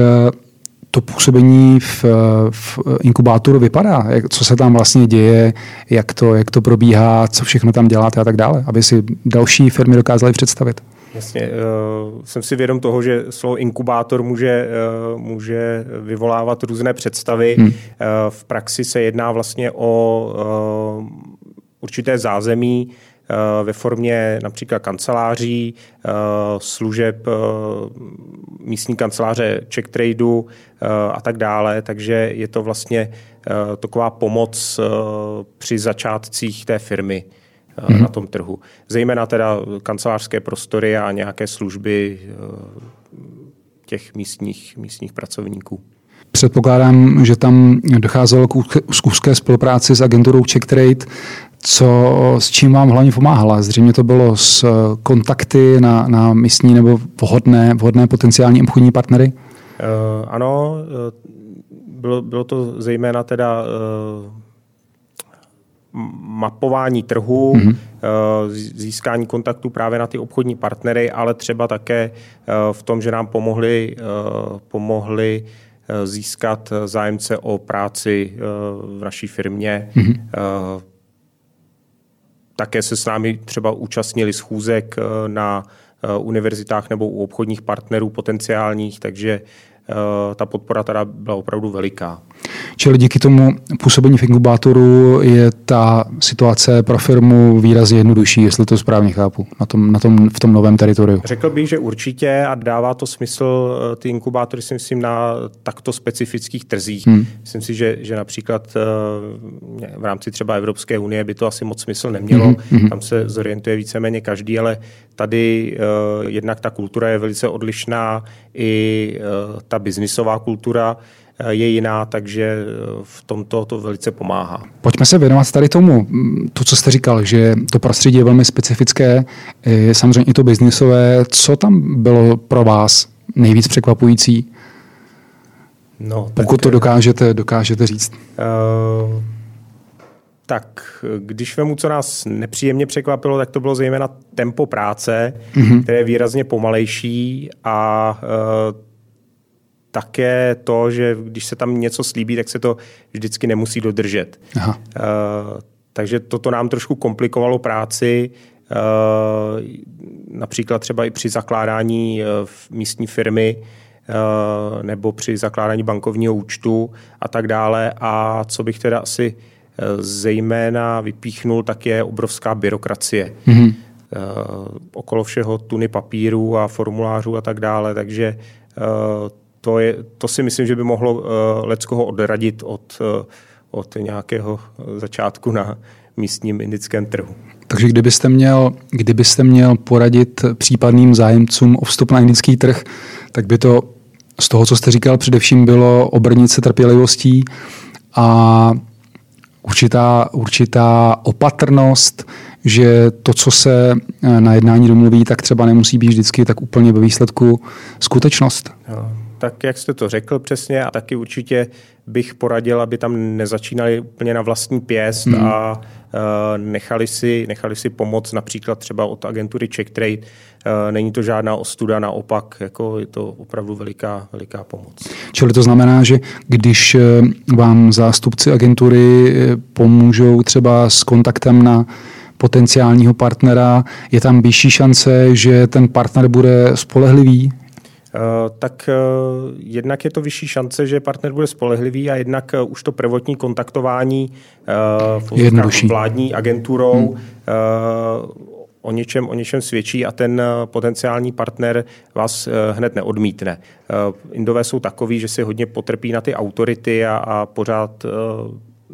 to 0.90 1.00
působení 1.00 1.80
v, 1.80 2.04
v 2.50 2.78
inkubátoru 3.02 3.58
vypadá? 3.58 4.04
Jak, 4.08 4.28
co 4.28 4.44
se 4.44 4.56
tam 4.56 4.72
vlastně 4.72 5.06
děje, 5.06 5.52
jak 5.90 6.14
to, 6.14 6.34
jak 6.34 6.50
to 6.50 6.60
probíhá, 6.60 7.28
co 7.28 7.44
všechno 7.44 7.72
tam 7.72 7.88
děláte 7.88 8.20
a 8.20 8.24
tak 8.24 8.36
dále, 8.36 8.64
aby 8.66 8.82
si 8.82 9.02
další 9.24 9.70
firmy 9.70 9.96
dokázaly 9.96 10.32
představit? 10.32 10.80
Jasně, 11.14 11.50
uh, 12.12 12.20
jsem 12.24 12.42
si 12.42 12.56
vědom 12.56 12.80
toho, 12.80 13.02
že 13.02 13.24
slovo 13.30 13.56
inkubátor 13.56 14.22
může, 14.22 14.68
uh, 15.14 15.20
může 15.20 15.84
vyvolávat 16.00 16.62
různé 16.62 16.94
představy. 16.94 17.56
Hmm. 17.58 17.66
Uh, 17.66 17.72
v 18.28 18.44
praxi 18.44 18.84
se 18.84 19.00
jedná 19.00 19.32
vlastně 19.32 19.70
o 19.70 20.98
uh, 20.98 21.06
určité 21.80 22.18
zázemí, 22.18 22.88
ve 23.62 23.72
formě 23.72 24.38
například 24.42 24.78
kanceláří, 24.78 25.74
eh, 25.74 26.10
služeb 26.58 27.26
eh, 27.28 27.30
místní 28.58 28.96
kanceláře 28.96 29.60
Czech 29.68 29.88
Tradeu 29.88 30.46
a 31.12 31.20
tak 31.20 31.36
dále. 31.36 31.82
Takže 31.82 32.32
je 32.34 32.48
to 32.48 32.62
vlastně 32.62 33.10
taková 33.76 34.10
pomoc 34.10 34.80
při 35.58 35.78
začátcích 35.78 36.64
té 36.64 36.78
firmy 36.78 37.24
mm-hmm. 37.78 38.02
na 38.02 38.08
tom 38.08 38.26
trhu. 38.26 38.58
Zejména 38.88 39.26
teda 39.26 39.56
kancelářské 39.82 40.40
prostory 40.40 40.96
a 40.96 41.12
nějaké 41.12 41.46
služby 41.46 42.18
těch 43.86 44.14
místních, 44.14 44.76
místních 44.76 45.12
pracovníků. 45.12 45.80
Předpokládám, 46.32 47.24
že 47.24 47.36
tam 47.36 47.80
docházelo 47.84 48.48
k 48.48 49.06
úzké 49.06 49.34
spolupráci 49.34 49.94
s 49.94 50.00
agenturou 50.00 50.44
Czech 50.44 50.62
Trade 50.62 51.06
co, 51.62 52.36
s 52.38 52.50
čím 52.50 52.72
vám 52.72 52.88
hlavně 52.88 53.12
pomáhala? 53.12 53.62
Zřejmě 53.62 53.92
to 53.92 54.02
bylo 54.04 54.36
s 54.36 54.64
eh, 54.64 54.68
kontakty 55.02 55.80
na, 55.80 56.08
na 56.08 56.34
místní 56.34 56.74
nebo 56.74 56.98
vhodné, 57.20 57.74
vhodné 57.74 58.06
potenciální 58.06 58.62
obchodní 58.62 58.92
partnery? 58.92 59.32
Uh, 59.32 60.28
ano, 60.28 60.72
uh, 60.72 61.30
bylo, 62.00 62.22
bylo 62.22 62.44
to 62.44 62.82
zejména 62.82 63.22
teda 63.22 63.62
uh, 63.62 63.68
mapování 66.20 67.02
trhu, 67.02 67.54
mm-hmm. 67.54 67.76
získání 68.74 69.26
kontaktu 69.26 69.70
právě 69.70 69.98
na 69.98 70.06
ty 70.06 70.18
obchodní 70.18 70.54
partnery, 70.56 71.10
ale 71.10 71.34
třeba 71.34 71.68
také 71.68 72.10
v 72.72 72.82
tom, 72.82 73.02
že 73.02 73.10
nám 73.10 73.26
pomohli, 73.26 73.96
pomohli 74.68 75.44
získat 76.04 76.72
zájemce 76.84 77.38
o 77.38 77.58
práci 77.58 78.32
v 78.98 79.04
naší 79.04 79.26
firmě. 79.26 79.88
Mm-hmm 79.96 80.80
také 82.60 82.82
se 82.82 82.96
s 82.96 83.04
námi 83.04 83.40
třeba 83.44 83.70
účastnili 83.70 84.32
schůzek 84.32 84.94
eh, 84.98 85.28
na 85.28 85.62
eh, 86.02 86.18
univerzitách 86.18 86.90
nebo 86.90 87.08
u 87.08 87.22
obchodních 87.22 87.62
partnerů 87.62 88.10
potenciálních, 88.10 89.00
takže 89.00 89.40
ta 90.36 90.46
podpora 90.46 90.82
teda 90.82 91.04
byla 91.04 91.36
opravdu 91.36 91.70
veliká. 91.70 92.22
Čili 92.76 92.98
díky 92.98 93.18
tomu 93.18 93.50
působení 93.82 94.18
v 94.18 94.22
inkubátoru 94.22 95.20
je 95.22 95.50
ta 95.64 96.04
situace 96.20 96.82
pro 96.82 96.98
firmu 96.98 97.60
výrazně 97.60 97.98
jednodušší, 97.98 98.42
jestli 98.42 98.66
to 98.66 98.78
správně 98.78 99.12
chápu, 99.12 99.46
na 99.60 99.66
tom, 99.66 99.92
na 99.92 99.98
tom, 99.98 100.28
v 100.28 100.40
tom 100.40 100.52
novém 100.52 100.76
teritoriu. 100.76 101.22
Řekl 101.24 101.50
bych, 101.50 101.68
že 101.68 101.78
určitě 101.78 102.44
a 102.48 102.54
dává 102.54 102.94
to 102.94 103.06
smysl 103.06 103.78
eh, 103.92 103.96
ty 103.96 104.08
inkubátory 104.08 104.62
si 104.62 104.74
myslím 104.74 105.02
na 105.02 105.34
takto 105.62 105.92
specifických 105.92 106.64
trzích. 106.64 107.06
Hmm. 107.06 107.26
Myslím 107.40 107.62
si, 107.62 107.74
že, 107.74 107.96
že 108.00 108.16
například 108.16 108.76
eh, 108.76 108.80
v 109.98 110.04
rámci 110.04 110.30
třeba 110.30 110.54
Evropské 110.54 110.98
unie 110.98 111.24
by 111.24 111.34
to 111.34 111.46
asi 111.46 111.64
moc 111.64 111.82
smysl 111.82 112.10
nemělo. 112.10 112.44
Hmm. 112.44 112.56
hmm. 112.70 112.88
Tam 112.88 113.00
se 113.00 113.28
zorientuje 113.28 113.76
víceméně 113.76 114.20
každý, 114.20 114.58
ale 114.58 114.78
tady 115.14 115.76
jednak 116.28 116.60
ta 116.60 116.70
kultura 116.70 117.08
je 117.08 117.18
velice 117.18 117.48
odlišná, 117.48 118.24
i 118.54 119.18
ta 119.68 119.78
biznisová 119.80 120.38
kultura 120.38 120.96
eh, 121.38 121.54
je 121.54 121.66
jiná, 121.66 122.04
takže 122.06 122.42
eh, 122.42 122.64
v 123.02 123.22
tomto 123.22 123.64
to 123.64 123.80
velice 123.80 124.10
pomáhá. 124.10 124.62
Pojďme 124.80 125.06
se 125.06 125.18
věnovat 125.18 125.52
tady 125.52 125.68
tomu, 125.68 126.06
mm, 126.08 126.48
to, 126.52 126.64
co 126.64 126.76
jste 126.76 126.90
říkal, 126.90 127.24
že 127.24 127.54
to 127.72 127.78
prostředí 127.78 128.18
je 128.18 128.24
velmi 128.24 128.44
specifické, 128.44 129.24
je 129.66 129.94
samozřejmě 129.94 130.30
i 130.30 130.32
to 130.32 130.44
biznisové. 130.44 131.24
Co 131.28 131.56
tam 131.56 132.02
bylo 132.02 132.36
pro 132.36 132.64
vás 132.64 133.08
nejvíc 133.36 133.68
překvapující? 133.68 134.52
No, 136.00 136.30
Pokud 136.34 136.56
tak, 136.56 136.62
to 136.62 136.70
dokážete, 136.70 137.34
dokážete 137.34 137.86
říct. 137.86 138.12
Uh, 138.12 139.22
tak 140.46 140.80
když 141.18 141.56
vemu, 141.56 141.76
co 141.76 141.88
nás 141.88 142.24
nepříjemně 142.24 142.86
překvapilo, 142.86 143.38
tak 143.38 143.50
to 143.50 143.60
bylo 143.60 143.74
zejména 143.74 144.08
tempo 144.34 144.66
práce, 144.66 145.34
mm-hmm. 145.54 145.82
které 145.82 145.98
je 145.98 146.04
výrazně 146.04 146.44
pomalejší 146.44 147.50
a 147.64 148.18
uh, 148.22 148.89
také 149.90 150.56
to, 150.64 150.90
že 150.90 151.16
když 151.22 151.44
se 151.44 151.56
tam 151.56 151.80
něco 151.80 152.04
slíbí, 152.04 152.36
tak 152.36 152.48
se 152.48 152.58
to 152.58 152.76
vždycky 153.12 153.46
nemusí 153.46 153.80
dodržet. 153.80 154.40
Aha. 154.56 154.78
Uh, 154.78 155.60
takže 155.92 156.20
toto 156.20 156.50
nám 156.50 156.68
trošku 156.68 156.94
komplikovalo 156.94 157.58
práci, 157.58 158.30
uh, 158.70 159.60
například 160.38 160.78
třeba 160.78 161.04
i 161.04 161.10
při 161.10 161.28
zakládání 161.28 162.22
uh, 162.22 162.28
místní 162.70 163.06
firmy 163.06 163.56
nebo 164.82 165.12
při 165.12 165.36
zakládání 165.36 165.82
bankovního 165.82 166.34
účtu 166.34 166.90
a 167.20 167.28
tak 167.28 167.46
dále. 167.46 167.92
A 168.00 168.44
co 168.44 168.62
bych 168.62 168.78
teda 168.78 168.98
asi 168.98 169.36
zejména 169.98 171.00
vypíchnul, 171.00 171.62
tak 171.62 171.86
je 171.86 172.04
obrovská 172.04 172.54
byrokracie. 172.54 173.32
Mm-hmm. 173.46 173.74
Okolo 174.92 175.24
všeho 175.24 175.58
tuny 175.58 175.88
papíru 175.88 176.58
a 176.58 176.68
formulářů 176.68 177.36
a 177.36 177.40
tak 177.40 177.60
dále, 177.60 177.94
takže 177.94 178.38
to, 179.60 179.78
je, 179.78 179.96
to 180.18 180.28
si 180.28 180.42
myslím, 180.42 180.66
že 180.66 180.76
by 180.76 180.84
mohlo 180.84 181.14
uh, 181.14 181.26
leckoho 181.64 182.04
odradit 182.04 182.62
od, 182.66 182.98
uh, 183.00 183.26
od 183.70 183.96
nějakého 184.00 184.60
začátku 184.96 185.52
na 185.52 185.78
místním 186.16 186.60
indickém 186.60 187.06
trhu. 187.06 187.34
Takže 187.66 187.88
kdybyste 187.88 188.28
měl, 188.28 188.72
kdybyste 188.90 189.44
měl 189.44 189.76
poradit 189.76 190.44
případným 190.54 191.14
zájemcům 191.14 191.76
o 191.76 191.84
vstup 191.84 192.10
na 192.10 192.20
indický 192.20 192.56
trh, 192.56 192.82
tak 193.32 193.46
by 193.46 193.58
to 193.58 193.82
z 194.40 194.48
toho, 194.48 194.66
co 194.66 194.76
jste 194.76 194.90
říkal, 194.90 195.18
především 195.18 195.64
bylo 195.64 196.08
obrnit 196.08 196.48
se 196.48 196.60
trpělivostí 196.60 197.44
a 198.14 198.72
určitá, 199.62 200.28
určitá 200.32 201.16
opatrnost, 201.22 202.26
že 202.64 203.10
to, 203.22 203.34
co 203.34 203.50
se 203.50 203.94
eh, 204.22 204.40
na 204.40 204.54
jednání 204.54 204.88
domluví, 204.88 205.24
tak 205.24 205.42
třeba 205.42 205.66
nemusí 205.66 205.98
být 205.98 206.08
vždycky 206.08 206.44
tak 206.44 206.62
úplně 206.62 206.92
ve 206.92 207.00
výsledku 207.00 207.60
skutečnost. 208.00 208.70
Jo 208.88 209.19
tak 209.40 209.64
jak 209.64 209.78
jste 209.78 209.94
to 209.94 210.08
řekl 210.08 210.38
přesně 210.38 210.84
a 210.84 210.90
taky 210.90 211.16
určitě 211.16 211.66
bych 212.06 212.34
poradil, 212.34 212.80
aby 212.80 212.98
tam 212.98 213.36
nezačínali 213.36 214.00
úplně 214.00 214.34
na 214.34 214.42
vlastní 214.42 214.80
pěst 214.80 215.26
hmm. 215.26 215.44
a 215.44 215.72
uh, 215.78 216.20
nechali, 216.56 217.06
si, 217.06 217.44
nechali 217.48 217.76
si 217.76 217.90
pomoc 217.90 218.32
například 218.32 218.78
třeba 218.78 219.04
od 219.04 219.24
agentury 219.24 219.68
Check 219.76 219.90
Trade. 219.90 220.16
Uh, 220.16 220.22
není 220.90 221.12
to 221.12 221.22
žádná 221.22 221.54
ostuda, 221.54 221.98
naopak 221.98 222.54
jako 222.60 222.98
je 222.98 223.06
to 223.06 223.26
opravdu 223.26 223.74
veliká, 223.74 224.28
veliká 224.32 224.64
pomoc. 224.64 225.08
Čili 225.32 225.52
to 225.52 225.62
znamená, 225.62 226.04
že 226.04 226.18
když 226.48 226.94
e, 226.94 227.00
vám 227.56 227.92
zástupci 227.92 228.52
agentury 228.52 229.34
pomůžou 229.72 230.42
třeba 230.42 230.90
s 230.90 231.02
kontaktem 231.02 231.62
na 231.62 231.86
potenciálního 232.36 233.14
partnera, 233.14 233.84
je 234.12 234.20
tam 234.20 234.42
vyšší 234.42 234.70
šance, 234.70 235.36
že 235.36 235.66
ten 235.66 235.88
partner 235.88 236.28
bude 236.28 236.70
spolehlivý? 236.74 237.52
Eh, 238.14 238.50
tak 238.58 238.88
eh, 238.88 238.94
jednak 239.58 240.04
je 240.04 240.10
to 240.10 240.20
vyšší 240.20 240.48
šance, 240.48 240.86
že 240.86 241.00
partner 241.00 241.32
bude 241.32 241.46
spolehlivý 241.46 242.10
a 242.10 242.16
jednak 242.16 242.54
eh, 242.54 242.62
už 242.62 242.82
to 242.82 242.92
prvotní 242.92 243.36
kontaktování 243.36 244.32
Jednodušší. 245.34 245.86
vládní 245.86 246.34
agenturou 246.34 246.94
hmm. 246.94 247.18
o 248.82 248.92
něčem, 248.92 249.28
o 249.28 249.34
něčem 249.34 249.62
svědčí 249.62 250.06
a 250.06 250.12
ten 250.12 250.42
potenciální 250.64 251.32
partner 251.32 251.84
vás 252.14 252.48
hned 252.72 252.94
neodmítne. 252.94 253.58
Indové 254.32 254.64
jsou 254.64 254.80
takový, 254.80 255.20
že 255.20 255.28
si 255.28 255.42
hodně 255.42 255.66
potrpí 255.66 256.12
na 256.12 256.20
ty 256.20 256.34
autority 256.34 257.06
a, 257.06 257.16
a 257.16 257.46
pořád 257.46 258.06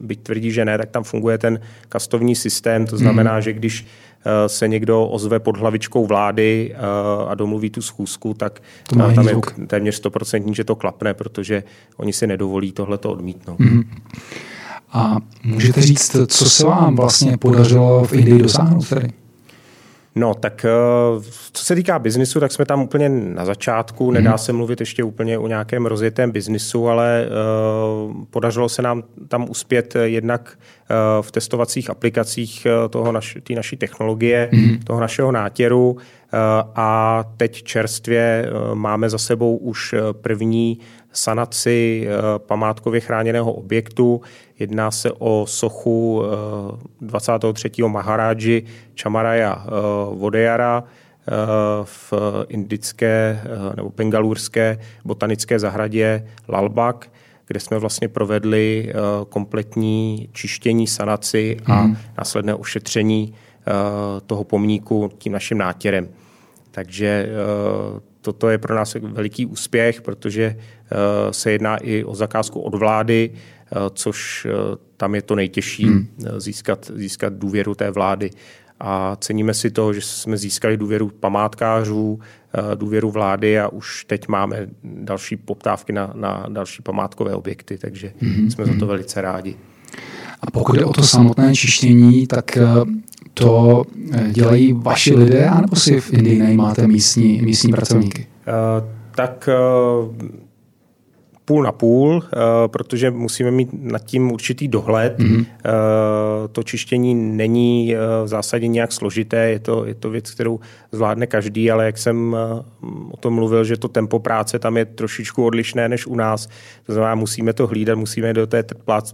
byť 0.00 0.20
tvrdí, 0.22 0.50
že 0.50 0.64
ne, 0.64 0.78
tak 0.78 0.90
tam 0.90 1.04
funguje 1.04 1.38
ten 1.38 1.60
kastovní 1.88 2.34
systém. 2.36 2.86
To 2.86 2.96
znamená, 2.96 3.32
hmm. 3.32 3.42
že 3.42 3.52
když 3.52 3.86
Eh, 4.26 4.48
se 4.48 4.68
někdo 4.68 5.06
ozve 5.06 5.40
pod 5.40 5.56
hlavičkou 5.56 6.06
vlády 6.06 6.74
eh, 6.74 6.78
a 7.28 7.34
domluví 7.34 7.70
tu 7.70 7.82
schůzku, 7.82 8.34
tak 8.34 8.62
to 8.88 8.96
tam 8.96 9.14
zvuk. 9.14 9.54
je 9.58 9.66
téměř 9.66 9.94
stoprocentní, 9.94 10.54
že 10.54 10.64
to 10.64 10.76
klapne, 10.76 11.14
protože 11.14 11.62
oni 11.96 12.12
si 12.12 12.26
nedovolí 12.26 12.72
tohle 12.72 12.98
to 12.98 13.10
odmítnout. 13.10 13.58
Mm-hmm. 13.58 13.84
A 14.92 15.16
můžete 15.44 15.80
říct, 15.80 16.16
co 16.26 16.50
se 16.50 16.66
vám 16.66 16.96
vlastně 16.96 17.38
podařilo 17.38 18.04
v 18.04 18.12
Indii 18.12 18.42
dosáhnout 18.42 18.88
tedy? 18.88 19.08
No, 20.18 20.34
tak 20.34 20.64
eh, 20.64 20.68
co 21.52 21.64
se 21.64 21.74
týká 21.74 21.98
biznisu, 21.98 22.40
tak 22.40 22.52
jsme 22.52 22.64
tam 22.64 22.82
úplně 22.82 23.08
na 23.08 23.44
začátku. 23.44 24.10
Nedá 24.10 24.30
mhm. 24.30 24.38
se 24.38 24.52
mluvit 24.52 24.80
ještě 24.80 25.04
úplně 25.04 25.38
o 25.38 25.48
nějakém 25.48 25.86
rozjetém 25.86 26.30
biznisu, 26.30 26.88
ale 26.88 27.28
uh, 28.06 28.24
podařilo 28.30 28.68
se 28.68 28.82
nám 28.82 29.02
tam 29.28 29.50
uspět 29.50 29.94
jednak 30.04 30.58
uh, 30.58 31.22
v 31.22 31.30
testovacích 31.32 31.90
aplikacích 31.90 32.66
toho 32.90 33.12
naš, 33.12 33.38
té 33.42 33.54
naší 33.54 33.76
technologie, 33.76 34.48
mm. 34.52 34.78
toho 34.84 35.00
našeho 35.00 35.32
nátěru 35.32 35.90
uh, 35.90 36.00
a 36.74 37.24
teď 37.36 37.62
čerstvě 37.62 38.50
uh, 38.50 38.74
máme 38.74 39.10
za 39.10 39.18
sebou 39.18 39.56
už 39.56 39.94
první 40.12 40.78
sanaci 41.12 42.08
památkově 42.36 43.00
chráněného 43.00 43.52
objektu. 43.52 44.20
Jedná 44.58 44.90
se 44.90 45.12
o 45.18 45.44
sochu 45.48 46.22
23. 47.00 47.70
Maharáži 47.86 48.64
Chamaraja 49.02 49.66
Vodejara 50.12 50.84
v 51.84 52.12
indické 52.48 53.42
nebo 53.76 53.92
bengalurské 53.96 54.78
botanické 55.04 55.58
zahradě 55.58 56.26
Lalbak, 56.48 57.10
kde 57.46 57.60
jsme 57.60 57.78
vlastně 57.78 58.08
provedli 58.08 58.92
kompletní 59.28 60.28
čištění, 60.32 60.86
sanaci 60.86 61.56
a 61.66 61.82
mm. 61.82 61.96
následné 62.18 62.54
ošetření 62.54 63.34
toho 64.26 64.44
pomníku 64.44 65.10
tím 65.18 65.32
naším 65.32 65.58
nátěrem. 65.58 66.08
Takže 66.70 67.28
toto 68.20 68.48
je 68.48 68.58
pro 68.58 68.74
nás 68.74 68.94
veliký 68.94 69.46
úspěch, 69.46 70.02
protože 70.02 70.56
se 71.30 71.52
jedná 71.52 71.76
i 71.76 72.04
o 72.04 72.14
zakázku 72.14 72.60
od 72.60 72.74
vlády, 72.74 73.30
což 73.94 74.46
tam 74.96 75.14
je 75.14 75.22
to 75.22 75.34
nejtěžší 75.34 75.84
hmm. 75.84 76.08
získat, 76.36 76.90
získat 76.94 77.32
důvěru 77.32 77.74
té 77.74 77.90
vlády. 77.90 78.30
A 78.80 79.16
ceníme 79.16 79.54
si 79.54 79.70
to, 79.70 79.92
že 79.92 80.00
jsme 80.00 80.36
získali 80.36 80.76
důvěru 80.76 81.10
památkářů, 81.20 82.20
důvěru 82.74 83.10
vlády 83.10 83.60
a 83.60 83.68
už 83.68 84.04
teď 84.04 84.28
máme 84.28 84.66
další 84.84 85.36
poptávky 85.36 85.92
na, 85.92 86.12
na 86.14 86.46
další 86.48 86.82
památkové 86.82 87.34
objekty, 87.34 87.78
takže 87.78 88.12
hmm. 88.20 88.50
jsme 88.50 88.66
za 88.66 88.72
to 88.78 88.86
velice 88.86 89.20
rádi. 89.20 89.56
A 90.40 90.50
pokud 90.50 90.76
je 90.76 90.84
o 90.84 90.92
to 90.92 91.02
samotné 91.02 91.54
čištění, 91.54 92.26
tak 92.26 92.58
to 93.38 93.84
dělají 94.32 94.72
vaši 94.72 95.14
lidé, 95.14 95.46
anebo 95.46 95.76
si 95.76 96.00
v 96.00 96.12
Indii 96.12 96.38
najímáte 96.38 96.86
místní, 96.86 97.42
místní 97.42 97.72
pracovníky? 97.72 98.26
Uh, 98.48 98.88
tak 99.14 99.48
uh, 99.48 100.14
půl 101.44 101.62
na 101.62 101.72
půl, 101.72 102.14
uh, 102.14 102.20
protože 102.66 103.10
musíme 103.10 103.50
mít 103.50 103.68
nad 103.72 104.04
tím 104.04 104.32
určitý 104.32 104.68
dohled. 104.68 105.18
Mm-hmm. 105.18 105.46
To 106.52 106.62
čištění 106.62 107.14
není 107.14 107.94
v 108.24 108.28
zásadě 108.28 108.66
nějak 108.66 108.92
složité, 108.92 109.50
je 109.50 109.58
to, 109.58 109.84
je 109.84 109.94
to 109.94 110.10
věc, 110.10 110.30
kterou 110.30 110.60
zvládne 110.92 111.26
každý, 111.26 111.70
ale 111.70 111.86
jak 111.86 111.98
jsem 111.98 112.36
o 113.10 113.16
tom 113.16 113.34
mluvil, 113.34 113.64
že 113.64 113.76
to 113.76 113.88
tempo 113.88 114.18
práce 114.18 114.58
tam 114.58 114.76
je 114.76 114.84
trošičku 114.84 115.44
odlišné 115.44 115.88
než 115.88 116.06
u 116.06 116.16
nás. 116.16 116.48
To 116.86 116.92
znamená, 116.92 117.14
musíme 117.14 117.52
to 117.52 117.66
hlídat, 117.66 117.98
musíme 117.98 118.32
do 118.32 118.46
té 118.46 118.64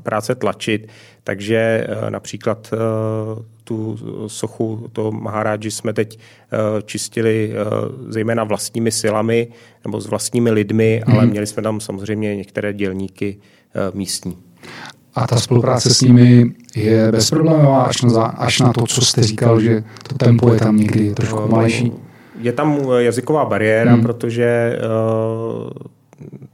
práce 0.02 0.34
tlačit. 0.34 0.88
Takže 1.24 1.86
například 2.08 2.74
tu 3.64 3.98
sochu, 4.26 4.88
to 4.92 5.12
Maharáži 5.12 5.70
jsme 5.70 5.92
teď 5.92 6.18
uh, 6.18 6.80
čistili 6.84 7.52
uh, 7.52 8.12
zejména 8.12 8.44
vlastními 8.44 8.90
silami 8.90 9.48
nebo 9.84 10.00
s 10.00 10.06
vlastními 10.06 10.50
lidmi, 10.50 11.02
mm. 11.06 11.14
ale 11.14 11.26
měli 11.26 11.46
jsme 11.46 11.62
tam 11.62 11.80
samozřejmě 11.80 12.36
některé 12.36 12.72
dělníky 12.72 13.36
místní. 13.94 14.36
A 15.14 15.26
ta 15.26 15.36
spolupráce 15.36 15.94
s 15.94 16.00
nimi 16.00 16.54
je 16.76 17.12
bezproblémová 17.12 17.82
až 17.82 18.02
na, 18.02 18.24
až 18.24 18.60
na 18.60 18.72
to, 18.72 18.86
co 18.86 19.00
jste 19.00 19.22
říkal, 19.22 19.60
že 19.60 19.84
to 20.08 20.14
tempo 20.14 20.52
je 20.52 20.58
tam 20.58 20.76
někdy 20.76 21.14
trošku 21.14 21.36
pomalejší? 21.36 21.92
Je 22.40 22.52
tam 22.52 22.78
jazyková 22.98 23.44
bariéra, 23.44 23.92
hmm. 23.92 24.02
protože 24.02 24.78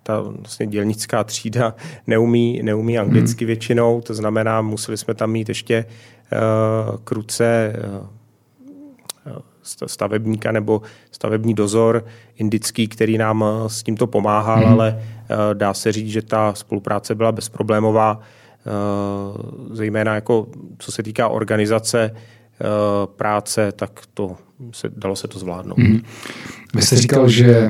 ta 0.02 0.20
vlastně 0.20 0.66
dělnická 0.66 1.24
třída 1.24 1.74
neumí, 2.06 2.60
neumí 2.62 2.98
anglicky 2.98 3.44
hmm. 3.44 3.46
většinou, 3.46 4.00
to 4.00 4.14
znamená, 4.14 4.62
museli 4.62 4.96
jsme 4.96 5.14
tam 5.14 5.30
mít 5.30 5.48
ještě 5.48 5.84
uh, 5.84 6.96
kruce 7.04 7.72
uh, 8.00 9.38
stavebníka 9.86 10.52
nebo 10.52 10.82
stavební 11.10 11.54
dozor 11.54 12.04
indický, 12.36 12.88
který 12.88 13.18
nám 13.18 13.44
s 13.66 13.82
tímto 13.82 14.06
pomáhal, 14.06 14.58
hmm. 14.58 14.72
ale 14.72 14.98
uh, 14.98 15.36
dá 15.54 15.74
se 15.74 15.92
říct, 15.92 16.08
že 16.08 16.22
ta 16.22 16.54
spolupráce 16.54 17.14
byla 17.14 17.32
bezproblémová, 17.32 18.20
zejména 19.70 20.14
jako 20.14 20.46
co 20.78 20.92
se 20.92 21.02
týká 21.02 21.28
organizace 21.28 22.10
práce, 23.16 23.72
tak 23.72 24.00
to 24.14 24.36
se, 24.72 24.88
dalo 24.96 25.16
se 25.16 25.28
to 25.28 25.38
zvládnout. 25.38 25.78
Hmm. 25.78 26.00
Vy 26.74 26.82
jste 26.82 26.96
říkal, 26.96 27.28
že 27.28 27.68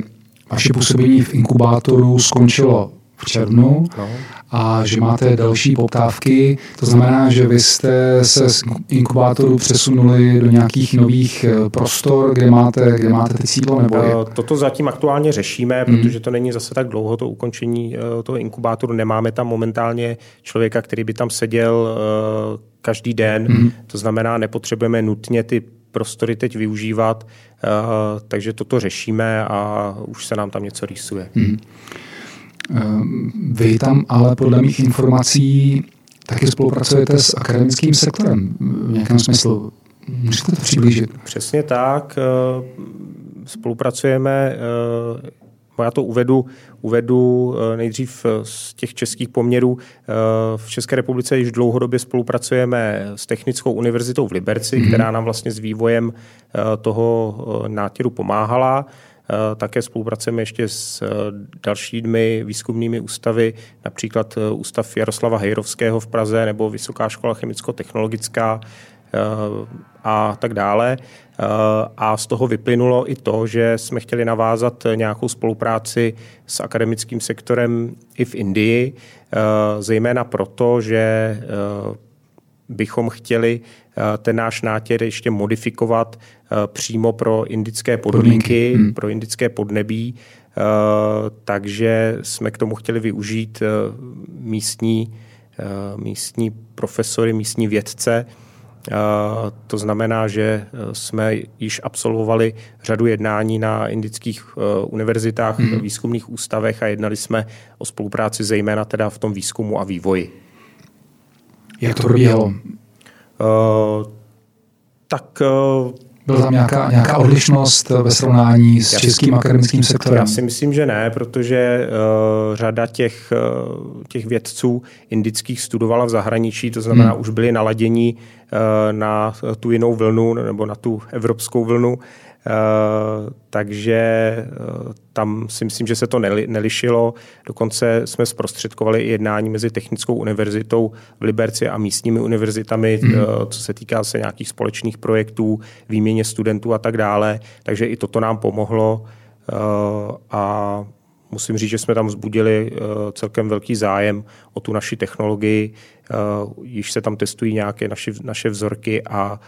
vaše 0.51 0.73
působení 0.73 1.23
v 1.23 1.35
inkubátoru 1.35 2.19
skončilo 2.19 2.91
v 3.17 3.25
červnu 3.25 3.85
no. 3.99 4.09
a 4.51 4.87
že 4.87 5.01
máte 5.01 5.37
další 5.37 5.75
poptávky. 5.75 6.59
To 6.81 6.87
znamená, 6.87 7.31
že 7.31 7.47
vy 7.47 7.61
jste 7.61 8.25
se 8.25 8.49
z 8.49 8.63
inkubátoru 8.89 9.57
přesunuli 9.57 10.41
do 10.41 10.51
nějakých 10.51 10.95
nových 10.95 11.45
eh, 11.45 11.71
prostor, 11.71 12.35
kde 12.35 12.51
máte, 12.51 12.99
kde 12.99 13.09
máte 13.09 13.35
ty 13.35 13.47
sídlo? 13.47 13.83
Nebo 13.83 13.97
je? 13.97 14.13
Toto 14.35 14.57
zatím 14.57 14.89
aktuálně 14.89 15.33
řešíme, 15.33 15.85
mm. 15.89 15.97
protože 15.97 16.21
to 16.21 16.31
není 16.31 16.53
zase 16.53 16.75
tak 16.75 16.89
dlouho, 16.89 17.17
to 17.17 17.29
ukončení 17.29 17.97
toho 18.23 18.39
inkubátoru. 18.39 18.93
Nemáme 18.93 19.33
tam 19.33 19.47
momentálně 19.47 20.17
člověka, 20.43 20.83
který 20.83 21.05
by 21.05 21.15
tam 21.15 21.31
seděl 21.31 21.99
každý 22.83 23.15
den. 23.15 23.47
Mm. 23.49 23.73
To 23.87 23.99
znamená, 23.99 24.39
nepotřebujeme 24.39 25.03
nutně 25.03 25.43
ty 25.43 25.63
prostory 25.99 26.37
teď 26.37 26.57
využívat, 26.57 27.27
eh, 27.27 27.69
takže 28.29 28.53
toto 28.53 28.81
řešíme 28.81 29.45
a 29.45 29.95
už 30.07 30.27
se 30.27 30.37
nám 30.37 30.51
tam 30.51 30.63
něco 30.63 30.87
rýsuje. 30.87 31.31
Hmm. 31.35 31.59
Vy 33.53 33.79
tam 33.79 34.05
ale 34.09 34.37
podle 34.37 34.63
mých 34.63 34.81
informací 34.81 35.85
taky 36.27 36.47
spolupracujete 36.47 37.19
s 37.19 37.35
akademickým 37.37 37.95
sektorem 37.95 38.57
v 38.61 38.93
nějakém 38.93 39.19
smyslu. 39.19 39.73
Můžete 40.09 40.53
to 40.53 40.63
přiblížit? 40.63 41.11
Přesně 41.25 41.63
tak. 41.63 42.19
Eh, 42.19 42.65
spolupracujeme 43.45 44.57
já 45.83 45.91
to 45.91 46.03
uvedu, 46.03 46.47
uvedu 46.81 47.55
eh, 47.57 47.77
nejdřív 47.77 48.25
eh, 48.25 48.29
z 48.43 48.75
těch 48.75 48.95
českých 48.95 49.29
poměrů. 49.29 49.79
Eh, 49.81 50.13
v 50.57 50.71
České 50.71 50.97
republice 50.97 51.39
již 51.39 51.53
dlouhodobě 51.53 51.99
spolupracujeme 51.99 53.07
s 53.15 53.27
Technickou 53.27 53.73
univerzitou 53.73 54.29
v 54.29 54.33
Liberci, 54.33 54.77
mm-hmm. 54.77 54.89
která 54.89 55.11
nám 55.11 55.25
vlastně 55.25 55.53
s 55.53 55.59
vývojem 55.59 56.13
toho 56.81 57.65
nátěru 57.69 58.11
pomáhala. 58.11 58.87
Také 59.57 59.83
spolupracujeme 59.83 60.43
ještě 60.43 60.69
s 60.69 61.03
dalšími 61.63 62.43
výzkumnými 62.45 63.01
ústavy, 63.01 63.55
například 63.85 64.39
Ústav 64.53 64.97
Jaroslava 64.97 65.39
Hejrovského 65.39 66.01
v 66.01 66.07
Praze 66.07 66.47
nebo 66.47 66.71
Vysoká 66.71 67.09
škola 67.09 67.35
chemicko-technologická 67.35 68.61
a 70.05 70.37
tak 70.39 70.55
dále. 70.55 70.97
Eh, 71.41 71.45
a 71.97 72.17
z 72.17 72.27
toho 72.27 72.47
vyplynulo 72.47 73.11
i 73.11 73.15
to, 73.15 73.47
že 73.47 73.79
jsme 73.79 74.01
chtěli 74.01 74.25
navázat 74.25 74.85
nějakou 74.95 75.29
spolupráci 75.29 76.15
s 76.47 76.61
akademickým 76.61 77.21
sektorem 77.21 77.95
i 78.19 78.25
v 78.25 78.35
Indii, 78.35 78.93
eh, 78.93 79.39
zejména 79.83 80.25
proto, 80.25 80.81
že 80.81 80.97
eh, 80.97 81.39
bychom 82.69 83.09
chtěli 83.09 83.61
ten 84.19 84.37
náš 84.37 84.63
nátěr 84.63 85.03
ještě 85.03 85.31
modifikovat 85.31 86.21
přímo 86.67 87.13
pro 87.13 87.45
indické 87.45 87.97
podmínky, 87.97 88.75
hmm. 88.75 88.95
pro 88.95 89.09
indické 89.09 89.49
podnebí, 89.49 90.15
takže 91.45 92.19
jsme 92.23 92.51
k 92.51 92.59
tomu 92.59 92.75
chtěli 92.75 93.01
využít 93.01 93.63
místní, 94.31 95.15
místní 95.97 96.51
profesory, 96.51 97.33
místní 97.33 97.69
vědce, 97.69 98.27
to 99.67 99.79
znamená, 99.79 100.29
že 100.29 100.43
e, 100.43 100.67
jsme 100.93 101.37
již 101.59 101.81
absolvovali 101.85 102.55
řadu 102.85 103.07
jednání 103.07 103.59
na 103.59 103.89
indických 103.89 104.45
e, 104.57 104.85
univerzitách, 104.85 105.59
hmm. 105.59 105.81
výzkumných 105.81 106.31
ústavech 106.31 106.83
a 106.83 106.87
jednali 106.87 107.17
jsme 107.17 107.47
o 107.79 107.85
spolupráci 107.85 108.45
zejména 108.45 108.85
teda 108.85 109.11
v 109.11 109.19
tom 109.19 109.33
výzkumu 109.33 109.81
a 109.81 109.85
vývoji. 109.85 110.43
Jak 111.81 111.95
to 111.95 112.03
probíhalo? 112.03 112.45
Uh, 112.45 112.55
tak 115.09 115.25
uh, 115.41 115.93
byla 116.27 116.41
tam 116.41 116.53
nějaká, 116.53 116.91
nějaká 116.91 117.19
odlišnost 117.19 117.91
ve 117.91 118.11
srovnání 118.11 118.83
s 118.83 118.97
českým 118.97 119.35
akademickým 119.35 119.83
sektorem? 119.83 120.19
Já 120.19 120.27
si 120.27 120.43
myslím, 120.43 120.73
že 120.73 120.87
ne, 120.87 121.11
protože 121.11 121.89
uh, 121.89 122.57
řada 122.57 122.87
těch, 122.87 123.33
uh, 123.33 124.03
těch 124.09 124.27
vědců 124.27 124.83
indických 125.11 125.61
studovala 125.61 126.05
v 126.05 126.09
zahraničí, 126.09 126.71
to 126.71 126.81
znamená, 126.81 127.11
hmm. 127.11 127.21
už 127.21 127.29
byli 127.29 127.53
naladění 127.53 128.17
na 128.93 129.33
tu 129.61 129.71
jinou 129.71 129.95
vlnu 129.95 130.35
nebo 130.35 130.67
na 130.67 130.75
tu 130.75 131.03
evropskou 131.13 131.65
vlnu. 131.65 131.99
Eh, 132.47 133.31
takže 133.51 133.95
eh, 133.95 134.47
tam 135.13 135.47
si 135.49 135.65
myslím, 135.65 135.87
že 135.87 135.97
se 135.97 136.07
to 136.07 136.19
nelišilo. 136.47 137.15
Dokonce 137.47 138.03
jsme 138.05 138.27
zprostředkovali 138.27 139.01
i 139.01 139.09
jednání 139.09 139.51
mezi 139.51 139.71
Technickou 139.71 140.15
univerzitou 140.15 140.93
v 141.21 141.25
Liberci 141.25 141.69
a 141.69 141.79
místními 141.79 142.21
univerzitami, 142.21 143.01
mm. 143.03 143.13
co 143.51 143.61
se 143.61 143.75
týká 143.75 144.05
se 144.05 144.19
nějakých 144.19 144.49
společných 144.49 144.99
projektů, 144.99 145.61
výměně 145.89 146.25
studentů 146.25 146.75
a 146.75 146.79
tak 146.79 146.97
dále. 146.97 147.41
Takže 147.63 147.87
i 147.87 147.97
toto 147.97 148.21
nám 148.21 148.39
pomohlo 148.39 149.05
a 150.31 150.85
musím 151.31 151.59
říct, 151.59 151.71
že 151.71 151.79
jsme 151.79 151.95
tam 151.95 152.07
vzbudili 152.07 152.73
celkem 153.13 153.49
velký 153.49 153.77
zájem 153.77 154.25
o 154.55 154.61
tu 154.61 154.73
naši 154.73 154.97
technologii. 154.97 155.73
Již 156.63 156.93
se 156.93 157.01
tam 157.01 157.17
testují 157.17 157.55
nějaké 157.55 157.89
naši, 157.89 158.13
naše 158.23 158.51
vzorky 158.51 159.03
a 159.05 159.41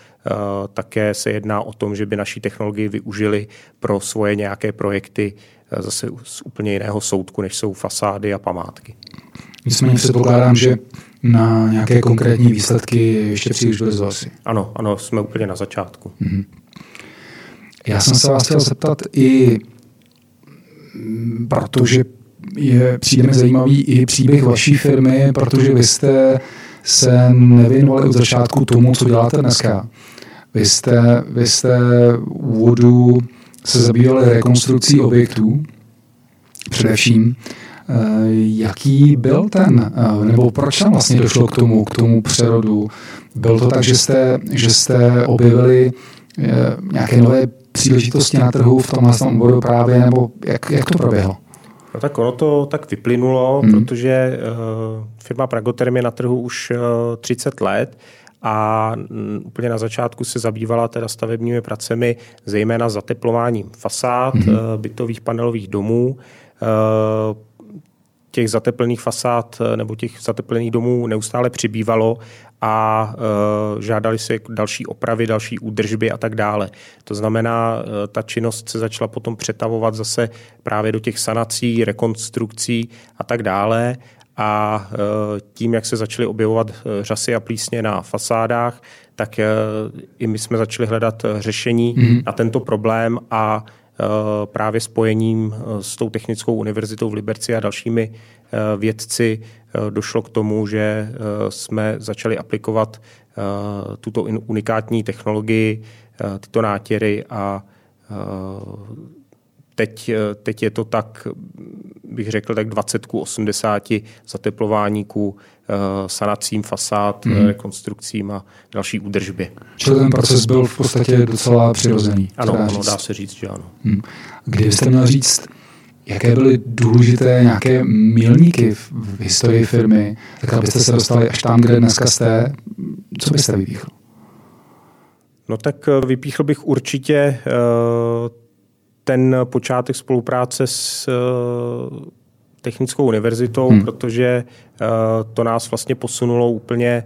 také 0.75 1.15
se 1.15 1.31
jedná 1.31 1.61
o 1.61 1.73
tom, 1.73 1.97
že 1.97 2.07
by 2.07 2.17
naší 2.17 2.41
technologii 2.41 2.89
využili 2.89 3.47
pro 3.81 4.01
svoje 4.01 4.37
nějaké 4.37 4.73
projekty 4.73 5.33
zase 5.79 6.09
z 6.23 6.43
úplně 6.43 6.73
jiného 6.73 7.01
soudku, 7.01 7.43
než 7.43 7.57
jsou 7.57 7.73
fasády 7.73 8.35
a 8.35 8.39
památky. 8.39 8.95
Nicméně 9.67 9.95
předpokládám, 9.95 10.57
že 10.57 10.77
na 11.23 11.69
nějaké 11.69 12.01
konkrétní 12.01 12.53
výsledky 12.53 13.13
ještě 13.13 13.51
příliš 13.51 13.83
brzo 13.83 14.07
asi. 14.07 14.31
Ano, 14.45 14.73
ano, 14.77 14.99
jsme 14.99 15.21
úplně 15.21 15.47
na 15.47 15.57
začátku. 15.57 16.13
Mm-hmm. 16.23 16.45
Já 17.87 18.01
jsem 18.01 18.15
se 18.15 18.31
vás 18.31 18.45
chtěl 18.45 18.61
zeptat 18.61 19.03
i 19.13 19.59
protože 21.49 22.05
je, 22.57 22.99
přijde 22.99 23.35
zajímavý 23.35 23.83
i 23.83 24.07
příběh 24.07 24.43
vaší 24.43 24.75
firmy, 24.75 25.31
protože 25.35 25.75
vy 25.75 25.85
jste 25.85 26.41
se 26.83 27.31
nevěnovali 27.33 28.09
od 28.09 28.13
začátku 28.13 28.65
tomu, 28.65 28.93
co 28.93 29.05
děláte 29.05 29.37
dneska. 29.37 29.89
Vy 30.55 30.67
jste, 30.67 31.25
vy 31.29 31.47
jste 31.47 31.79
úvodu 32.29 33.19
se 33.65 33.81
zabývali 33.81 34.33
rekonstrukcí 34.33 35.01
objektů, 35.01 35.63
především. 36.71 37.37
Eh, 37.89 37.95
jaký 38.33 39.17
byl 39.17 39.49
ten, 39.49 39.93
eh, 39.97 40.25
nebo 40.25 40.51
proč 40.51 40.79
tam 40.79 40.93
vlastně 40.93 41.21
došlo 41.21 41.47
k 41.47 41.57
tomu, 41.57 41.85
k 41.85 41.97
tomu 41.97 42.23
přerodu? 42.23 42.89
Byl 43.35 43.59
to 43.59 43.69
tak, 43.69 43.83
že 43.83 43.95
jste, 43.95 44.39
že 44.53 44.71
jste 44.71 45.27
objevili 45.27 45.93
eh, 46.39 46.77
nějaké 46.93 47.17
nové 47.17 47.47
příležitosti 47.73 48.39
na 48.39 48.53
trhu 48.53 48.79
v 48.79 48.91
tomhle 48.91 49.17
oboru 49.27 49.61
právě, 49.61 49.99
nebo 49.99 50.31
jak, 50.47 50.71
jak 50.71 50.91
to 50.91 50.99
proběhlo? 50.99 51.37
No 51.95 52.01
tak 52.01 52.19
ono 52.19 52.33
to 52.33 52.67
tak 52.67 52.91
vyplynulo, 52.91 53.61
hmm. 53.61 53.73
protože 53.73 54.39
uh, 54.39 55.07
firma 55.23 55.47
Pragoterm 55.47 55.97
je 55.97 56.03
na 56.03 56.11
trhu 56.11 56.41
už 56.41 56.71
uh, 56.71 56.77
eh, 56.77 57.17
30 57.17 57.61
let 57.61 57.99
a 58.43 58.93
um, 59.11 59.43
úplně 59.45 59.69
na 59.69 59.79
začátku 59.79 60.25
se 60.25 60.39
zabývala 60.39 60.89
teda 60.89 61.09
stavebními 61.09 61.61
pracemi, 61.61 62.17
zejména 62.47 62.89
zateplováním 62.89 63.71
fasád 63.79 64.35
hmm. 64.35 64.55
uh, 64.55 64.61
bytových 64.77 65.21
panelových 65.21 65.69
domů. 65.69 66.17
Uh, 66.63 67.37
těch 68.33 68.51
zateplených 68.51 69.01
fasád 69.01 69.63
nebo 69.77 69.97
těch 69.97 70.13
zateplených 70.21 70.71
domů 70.71 71.07
neustále 71.07 71.51
přibývalo 71.51 72.19
a 72.61 73.15
e, 73.79 73.83
žádali 73.83 74.19
se 74.19 74.39
další 74.49 74.87
opravy, 74.87 75.27
další 75.27 75.59
údržby 75.59 76.11
a 76.11 76.17
tak 76.17 76.35
dále. 76.35 76.71
To 77.05 77.15
znamená, 77.15 77.83
e, 77.83 78.07
ta 78.09 78.23
činnost 78.23 78.69
se 78.69 78.79
začala 78.79 79.09
potom 79.09 79.37
přetavovat 79.37 79.95
zase 79.95 80.31
právě 80.63 80.93
do 80.93 80.99
těch 80.99 81.19
sanací, 81.19 81.85
rekonstrukcí 81.85 82.89
a 83.19 83.25
tak 83.25 83.43
dále 83.43 83.97
a 84.37 84.89
e, 84.93 84.97
tím, 85.55 85.75
jak 85.75 85.87
se 85.87 85.97
začaly 85.97 86.27
objevovat 86.27 86.73
řasy 87.01 87.35
a 87.35 87.41
plísně 87.41 87.83
na 87.83 88.03
fasádách, 88.03 88.83
tak 89.15 89.41
i 90.19 90.27
my 90.27 90.39
jsme 90.39 90.59
začali 90.59 90.87
hledat 90.87 91.23
řešení 91.39 91.95
mm-hmm. 91.95 92.23
na 92.27 92.33
tento 92.33 92.61
problém 92.61 93.19
a 93.31 93.65
právě 94.45 94.81
spojením 94.81 95.55
s 95.81 95.97
tou 95.97 96.11
technickou 96.11 96.55
univerzitou 96.55 97.11
v 97.11 97.15
Liberci 97.15 97.57
a 97.57 97.61
dalšími 97.61 98.13
vědci 98.77 99.41
došlo 99.91 100.23
k 100.23 100.29
tomu, 100.29 100.67
že 100.67 101.13
jsme 101.49 101.95
začali 101.99 102.39
aplikovat 102.39 103.03
tuto 104.01 104.23
unikátní 104.23 105.03
technologii, 105.03 105.83
tyto 106.41 106.63
nátěry 106.63 107.25
a 107.31 107.65
teď, 109.87 110.11
teď 110.43 110.63
je 110.63 110.71
to 110.71 110.85
tak, 110.85 111.29
bych 112.05 112.31
řekl, 112.31 112.55
tak 112.55 112.69
20 112.69 113.07
ku 113.07 113.21
80 113.21 113.89
zateplování 114.29 115.05
ku 115.05 115.37
sanacím 116.07 116.63
fasád, 116.63 117.27
mm. 117.27 117.47
rekonstrukcím 117.47 118.31
a 118.31 118.45
další 118.73 119.01
údržbě. 119.01 119.51
Čili 119.77 119.99
ten 119.99 120.11
proces 120.11 120.47
byl 120.47 120.65
v 120.65 120.77
podstatě 120.77 121.27
docela 121.27 121.73
přirozený. 121.73 122.29
Ano, 122.37 122.59
ano 122.59 122.81
dá 122.87 122.99
se 122.99 123.15
říct, 123.15 123.33
že 123.33 123.47
ano. 123.47 123.65
Hmm. 123.85 124.01
Kdybyste 124.45 124.91
měl 124.91 125.07
říct, 125.07 125.47
jaké 126.07 126.35
byly 126.35 126.61
důležité 126.67 127.41
nějaké 127.43 127.85
milníky 127.85 128.75
v, 128.75 128.93
v 128.93 129.21
historii 129.21 129.65
firmy, 129.65 130.17
tak 130.41 130.53
abyste 130.53 130.81
se 130.81 130.93
dostali 130.93 131.29
až 131.29 131.43
tam, 131.43 131.61
kde 131.61 131.81
dneska 131.81 132.07
jste, 132.07 132.53
co 133.19 133.31
byste 133.31 133.57
vypíchl? 133.57 133.89
No 135.49 135.57
tak 135.57 135.89
eh, 135.89 136.07
vypíchl 136.07 136.45
bych 136.45 136.67
určitě 136.67 137.15
eh, 137.15 137.41
ten 139.11 139.37
počátek 139.45 139.97
spolupráce 139.97 140.67
s, 140.67 141.09
eh, 141.09 142.11
technickou 142.61 143.07
univerzitou, 143.07 143.69
hmm. 143.69 143.85
protože 143.85 144.45
to 145.35 145.45
nás 145.45 145.71
vlastně 145.71 145.95
posunulo 145.95 146.51
úplně 146.51 147.05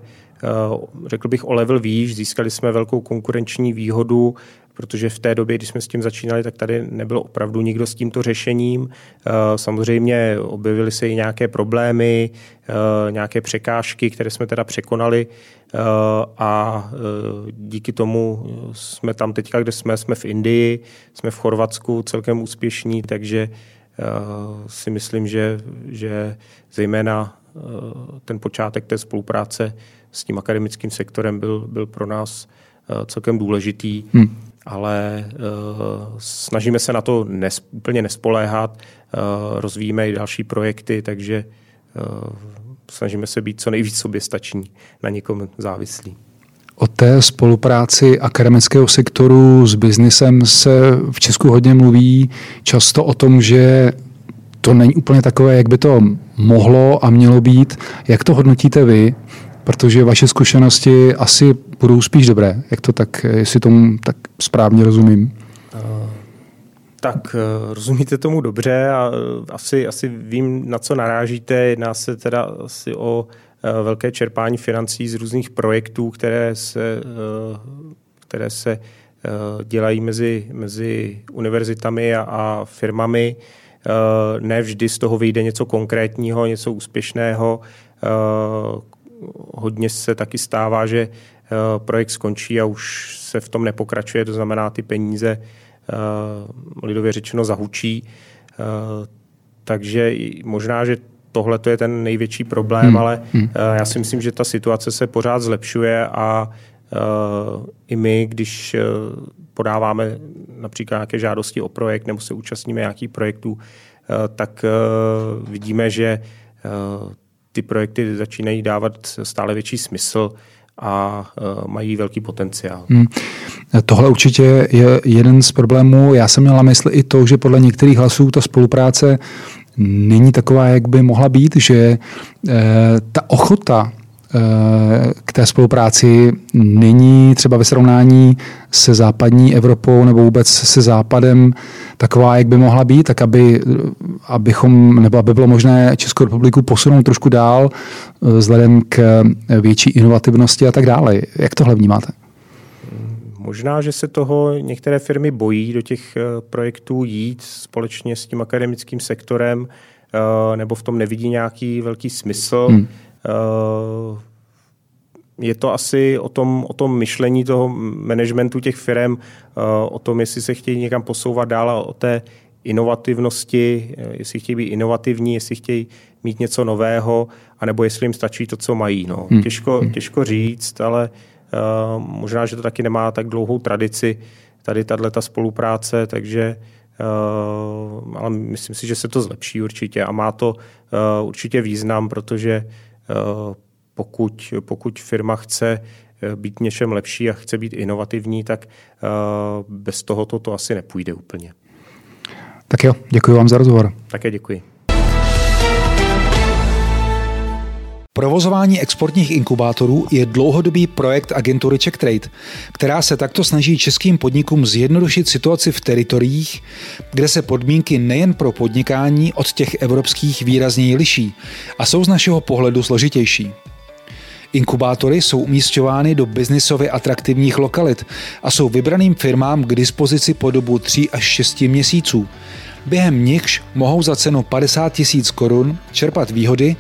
řekl 1.06 1.28
bych 1.28 1.44
o 1.44 1.52
level 1.52 1.80
výš, 1.80 2.16
získali 2.16 2.50
jsme 2.50 2.72
velkou 2.72 3.00
konkurenční 3.00 3.72
výhodu 3.72 4.34
protože 4.74 5.08
v 5.08 5.18
té 5.18 5.34
době, 5.34 5.58
když 5.58 5.68
jsme 5.68 5.80
s 5.80 5.88
tím 5.88 6.02
začínali, 6.02 6.42
tak 6.42 6.56
tady 6.56 6.86
nebyl 6.90 7.18
opravdu 7.18 7.60
nikdo 7.60 7.86
s 7.86 7.94
tímto 7.94 8.22
řešením. 8.22 8.88
Eh, 9.26 9.30
samozřejmě 9.56 10.36
objevily 10.40 10.90
se 10.90 11.08
i 11.08 11.14
nějaké 11.14 11.48
problémy, 11.48 12.30
eh, 12.68 13.12
nějaké 13.12 13.40
překážky, 13.40 14.10
které 14.10 14.30
jsme 14.30 14.46
teda 14.46 14.64
překonali 14.64 15.26
eh, 15.74 15.78
a 16.38 16.90
díky 17.50 17.92
tomu 17.92 18.46
jsme 18.72 19.14
tam 19.14 19.32
teďka, 19.32 19.60
kde 19.60 19.72
jsme, 19.72 19.96
jsme 19.96 20.14
v 20.14 20.24
Indii, 20.24 20.80
jsme 21.14 21.30
v 21.30 21.38
Chorvatsku 21.38 22.02
celkem 22.02 22.42
úspěšní, 22.42 23.02
takže 23.02 23.48
si 24.66 24.90
myslím, 24.90 25.26
že, 25.26 25.60
že 25.88 26.36
zejména 26.72 27.40
ten 28.24 28.40
počátek 28.40 28.84
té 28.84 28.98
spolupráce 28.98 29.74
s 30.12 30.24
tím 30.24 30.38
akademickým 30.38 30.90
sektorem 30.90 31.40
byl, 31.40 31.68
byl 31.68 31.86
pro 31.86 32.06
nás 32.06 32.48
celkem 33.06 33.38
důležitý. 33.38 34.04
Hmm 34.12 34.53
ale 34.66 35.24
uh, 35.32 36.18
snažíme 36.18 36.78
se 36.78 36.92
na 36.92 37.00
to 37.00 37.24
nes, 37.28 37.62
úplně 37.70 38.02
nespoléhat, 38.02 38.76
uh, 38.76 39.60
rozvíjíme 39.60 40.08
i 40.08 40.12
další 40.12 40.44
projekty, 40.44 41.02
takže 41.02 41.44
uh, 41.96 42.28
snažíme 42.90 43.26
se 43.26 43.42
být 43.42 43.60
co 43.60 43.70
nejvíc 43.70 43.96
soběstační, 43.96 44.70
na 45.02 45.10
někom 45.10 45.48
závislí. 45.58 46.16
O 46.76 46.86
té 46.86 47.22
spolupráci 47.22 48.20
akademického 48.20 48.88
sektoru 48.88 49.66
s 49.66 49.74
biznisem 49.74 50.46
se 50.46 50.70
v 51.10 51.20
Česku 51.20 51.50
hodně 51.50 51.74
mluví. 51.74 52.30
Často 52.62 53.04
o 53.04 53.14
tom, 53.14 53.42
že 53.42 53.92
to 54.60 54.74
není 54.74 54.94
úplně 54.94 55.22
takové, 55.22 55.56
jak 55.56 55.68
by 55.68 55.78
to 55.78 56.00
mohlo 56.36 57.04
a 57.04 57.10
mělo 57.10 57.40
být. 57.40 57.76
Jak 58.08 58.24
to 58.24 58.34
hodnotíte 58.34 58.84
vy? 58.84 59.14
protože 59.64 60.04
vaše 60.04 60.28
zkušenosti 60.28 61.14
asi 61.14 61.54
budou 61.80 62.02
spíš 62.02 62.26
dobré. 62.26 62.62
Jak 62.70 62.80
to 62.80 62.92
tak, 62.92 63.24
jestli 63.24 63.60
tomu 63.60 63.98
tak 64.04 64.16
správně 64.40 64.84
rozumím? 64.84 65.32
Tak 67.00 67.36
eh, 67.38 67.74
rozumíte 67.74 68.18
tomu 68.18 68.40
dobře 68.40 68.88
a 68.88 69.10
eh, 69.14 69.52
asi, 69.52 69.86
asi 69.86 70.08
vím, 70.08 70.70
na 70.70 70.78
co 70.78 70.94
narážíte. 70.94 71.54
Jedná 71.54 71.94
se 71.94 72.16
teda 72.16 72.42
asi 72.42 72.94
o 72.94 73.26
eh, 73.62 73.82
velké 73.82 74.12
čerpání 74.12 74.56
financí 74.56 75.08
z 75.08 75.14
různých 75.14 75.50
projektů, 75.50 76.10
které 76.10 76.54
se, 76.54 77.00
které 78.20 78.50
se 78.50 78.78
dělají 79.64 80.00
mezi, 80.00 80.46
mezi 80.52 81.22
univerzitami 81.32 82.14
a, 82.14 82.20
a 82.20 82.64
firmami. 82.64 83.36
Ne 84.40 84.62
vždy 84.62 84.88
z 84.88 84.98
toho 84.98 85.18
vyjde 85.18 85.42
něco 85.42 85.66
konkrétního, 85.66 86.46
něco 86.46 86.72
úspěšného 86.72 87.60
hodně 89.54 89.90
se 89.90 90.14
taky 90.14 90.38
stává, 90.38 90.86
že 90.86 91.08
eh, 91.08 91.33
projekt 91.78 92.10
skončí 92.10 92.60
a 92.60 92.64
už 92.64 93.14
se 93.20 93.40
v 93.40 93.48
tom 93.48 93.64
nepokračuje, 93.64 94.24
to 94.24 94.32
znamená, 94.32 94.70
ty 94.70 94.82
peníze 94.82 95.28
eh, 95.40 95.96
lidově 96.82 97.12
řečeno 97.12 97.44
zahučí. 97.44 98.04
Eh, 98.52 99.06
takže 99.64 100.14
možná, 100.44 100.84
že 100.84 100.96
tohle 101.32 101.58
je 101.68 101.76
ten 101.76 102.02
největší 102.02 102.44
problém, 102.44 102.86
hmm. 102.86 102.96
ale 102.96 103.22
hmm. 103.32 103.48
já 103.74 103.84
si 103.84 103.98
myslím, 103.98 104.20
že 104.20 104.32
ta 104.32 104.44
situace 104.44 104.90
se 104.90 105.06
pořád 105.06 105.42
zlepšuje 105.42 106.06
a 106.06 106.50
i 107.88 107.96
my, 107.96 108.26
když 108.26 108.76
podáváme 109.54 110.18
například 110.56 110.98
nějaké 110.98 111.18
žádosti 111.18 111.60
o 111.60 111.68
projekt 111.68 112.06
nebo 112.06 112.20
se 112.20 112.34
účastníme 112.34 112.80
nějakých 112.80 113.08
projektů, 113.08 113.58
tak 114.34 114.64
vidíme, 115.48 115.90
že 115.90 116.22
ty 117.52 117.62
projekty 117.62 118.16
začínají 118.16 118.62
dávat 118.62 119.06
stále 119.22 119.54
větší 119.54 119.78
smysl 119.78 120.30
a 120.80 121.24
uh, 121.40 121.72
mají 121.72 121.96
velký 121.96 122.20
potenciál. 122.20 122.84
Hmm. 122.88 123.06
Tohle 123.86 124.08
určitě 124.08 124.68
je 124.72 125.00
jeden 125.04 125.42
z 125.42 125.52
problémů. 125.52 126.14
Já 126.14 126.28
jsem 126.28 126.42
měla 126.42 126.62
mysli 126.62 126.92
i 126.92 127.02
to, 127.02 127.26
že 127.26 127.38
podle 127.38 127.60
některých 127.60 127.98
hlasů 127.98 128.30
ta 128.30 128.40
spolupráce 128.40 129.18
není 129.76 130.32
taková, 130.32 130.66
jak 130.66 130.88
by 130.88 131.02
mohla 131.02 131.28
být, 131.28 131.56
že 131.56 131.98
eh, 132.48 132.52
ta 133.12 133.30
ochota 133.30 133.92
k 135.24 135.32
té 135.32 135.46
spolupráci 135.46 136.32
není 136.54 137.34
třeba 137.34 137.56
ve 137.56 137.64
srovnání 137.64 138.36
se 138.70 138.94
západní 138.94 139.56
Evropou 139.56 140.04
nebo 140.04 140.24
vůbec 140.24 140.48
se 140.48 140.82
západem 140.82 141.52
taková, 141.96 142.36
jak 142.36 142.46
by 142.46 142.56
mohla 142.56 142.84
být, 142.84 143.02
tak 143.02 143.22
aby, 143.22 143.60
abychom, 144.28 145.02
nebo 145.02 145.18
aby 145.18 145.34
bylo 145.34 145.46
možné 145.46 145.96
Českou 145.96 146.24
republiku 146.24 146.62
posunout 146.62 147.02
trošku 147.02 147.28
dál 147.28 147.70
vzhledem 148.20 148.82
k 148.88 149.24
větší 149.60 149.90
inovativnosti 149.90 150.66
a 150.66 150.72
tak 150.72 150.86
dále. 150.86 151.20
Jak 151.38 151.54
tohle 151.54 151.74
vnímáte? 151.74 152.12
Možná, 153.44 153.80
že 153.80 153.92
se 153.92 154.08
toho 154.08 154.58
některé 154.58 154.98
firmy 154.98 155.30
bojí 155.30 155.72
do 155.72 155.82
těch 155.82 156.16
eh, 156.16 156.20
projektů 156.50 157.04
jít 157.04 157.42
společně 157.42 158.16
s 158.16 158.26
tím 158.26 158.40
akademickým 158.40 159.00
sektorem, 159.00 159.68
eh, 160.14 160.56
nebo 160.56 160.74
v 160.74 160.82
tom 160.82 160.98
nevidí 160.98 161.28
nějaký 161.28 161.80
velký 161.80 162.10
smysl. 162.10 162.66
Hmm. 162.70 162.88
Eh, 163.28 164.20
je 165.38 165.54
to 165.54 165.72
asi 165.72 166.18
o 166.18 166.28
tom, 166.28 166.66
o 166.68 166.72
tom 166.72 166.98
myšlení 166.98 167.44
toho 167.44 167.68
managementu 167.94 168.60
těch 168.60 168.76
firm, 168.76 169.16
eh, 169.16 169.60
o 169.90 169.98
tom, 169.98 170.20
jestli 170.20 170.42
se 170.42 170.54
chtějí 170.54 170.78
někam 170.78 171.02
posouvat 171.02 171.48
dál 171.48 171.84
o 171.86 171.92
té 171.92 172.22
inovativnosti, 172.64 173.94
eh, 173.98 174.08
jestli 174.12 174.40
chtějí 174.40 174.56
být 174.56 174.66
inovativní, 174.66 175.34
jestli 175.34 175.56
chtějí 175.56 175.86
mít 176.24 176.40
něco 176.40 176.64
nového, 176.64 177.28
anebo 177.60 177.84
jestli 177.84 178.04
jim 178.04 178.12
stačí 178.12 178.46
to, 178.46 178.56
co 178.56 178.74
mají. 178.74 179.06
No. 179.06 179.26
Hmm. 179.30 179.42
Těžko, 179.42 179.80
hmm. 179.80 179.92
těžko 179.92 180.24
říct, 180.24 180.80
ale 180.80 181.10
uh, 181.10 182.02
možná, 182.06 182.46
že 182.46 182.56
to 182.56 182.62
taky 182.62 182.82
nemá 182.82 183.10
tak 183.10 183.28
dlouhou 183.28 183.58
tradici, 183.58 184.18
tady 184.62 184.84
tato 184.84 185.22
spolupráce, 185.22 186.06
takže 186.06 186.56
uh, 187.00 188.16
ale 188.16 188.30
myslím 188.30 188.74
si, 188.74 188.86
že 188.86 188.94
se 188.94 189.08
to 189.08 189.22
zlepší 189.22 189.62
určitě 189.62 190.04
a 190.04 190.12
má 190.12 190.32
to 190.32 190.48
uh, 190.48 191.28
určitě 191.28 191.62
význam, 191.62 192.08
protože 192.08 192.66
pokud, 193.94 194.54
pokud 194.60 194.98
firma 194.98 195.36
chce 195.36 195.80
eh, 196.22 196.36
být 196.36 196.60
něčem 196.60 196.92
lepší 196.92 197.30
a 197.30 197.32
chce 197.32 197.58
být 197.58 197.72
inovativní, 197.72 198.44
tak 198.44 198.66
eh, 198.66 199.06
bez 199.68 200.02
toho 200.02 200.26
to 200.26 200.52
asi 200.52 200.74
nepůjde 200.74 201.14
úplně. 201.14 201.54
Tak 202.68 202.84
jo, 202.84 202.92
děkuji 203.10 203.36
vám 203.36 203.48
za 203.48 203.58
rozhovor. 203.58 203.92
Také 204.08 204.30
děkuji. 204.30 204.73
Provozování 208.16 208.80
exportních 208.80 209.30
inkubátorů 209.30 210.06
je 210.10 210.26
dlouhodobý 210.26 210.86
projekt 210.86 211.32
agentury 211.32 211.78
Czech 211.78 211.96
Trade, 211.96 212.28
která 212.72 213.02
se 213.02 213.16
takto 213.16 213.44
snaží 213.44 213.78
českým 213.78 214.18
podnikům 214.18 214.66
zjednodušit 214.66 215.28
situaci 215.28 215.72
v 215.72 215.80
teritoriích, 215.80 216.62
kde 217.12 217.28
se 217.28 217.42
podmínky 217.42 217.98
nejen 217.98 218.34
pro 218.34 218.52
podnikání 218.52 219.32
od 219.32 219.52
těch 219.52 219.74
evropských 219.74 220.42
výrazněji 220.42 220.96
liší 220.96 221.34
a 221.78 221.86
jsou 221.86 222.04
z 222.04 222.08
našeho 222.08 222.40
pohledu 222.40 222.82
složitější. 222.82 223.52
Inkubátory 224.52 225.22
jsou 225.22 225.38
umístěvány 225.38 226.14
do 226.14 226.26
biznisově 226.26 226.90
atraktivních 226.90 227.58
lokalit 227.58 228.06
a 228.42 228.50
jsou 228.50 228.68
vybraným 228.68 229.14
firmám 229.14 229.64
k 229.64 229.74
dispozici 229.74 230.34
po 230.34 230.50
dobu 230.50 230.78
3 230.78 231.10
až 231.10 231.24
6 231.24 231.60
měsíců, 231.60 232.28
během 232.86 233.24
nichž 233.24 233.62
mohou 233.74 234.02
za 234.02 234.16
cenu 234.16 234.42
50 234.42 234.92
tisíc 234.92 235.30
korun 235.30 235.78
čerpat 235.92 236.30
výhody, 236.30 236.76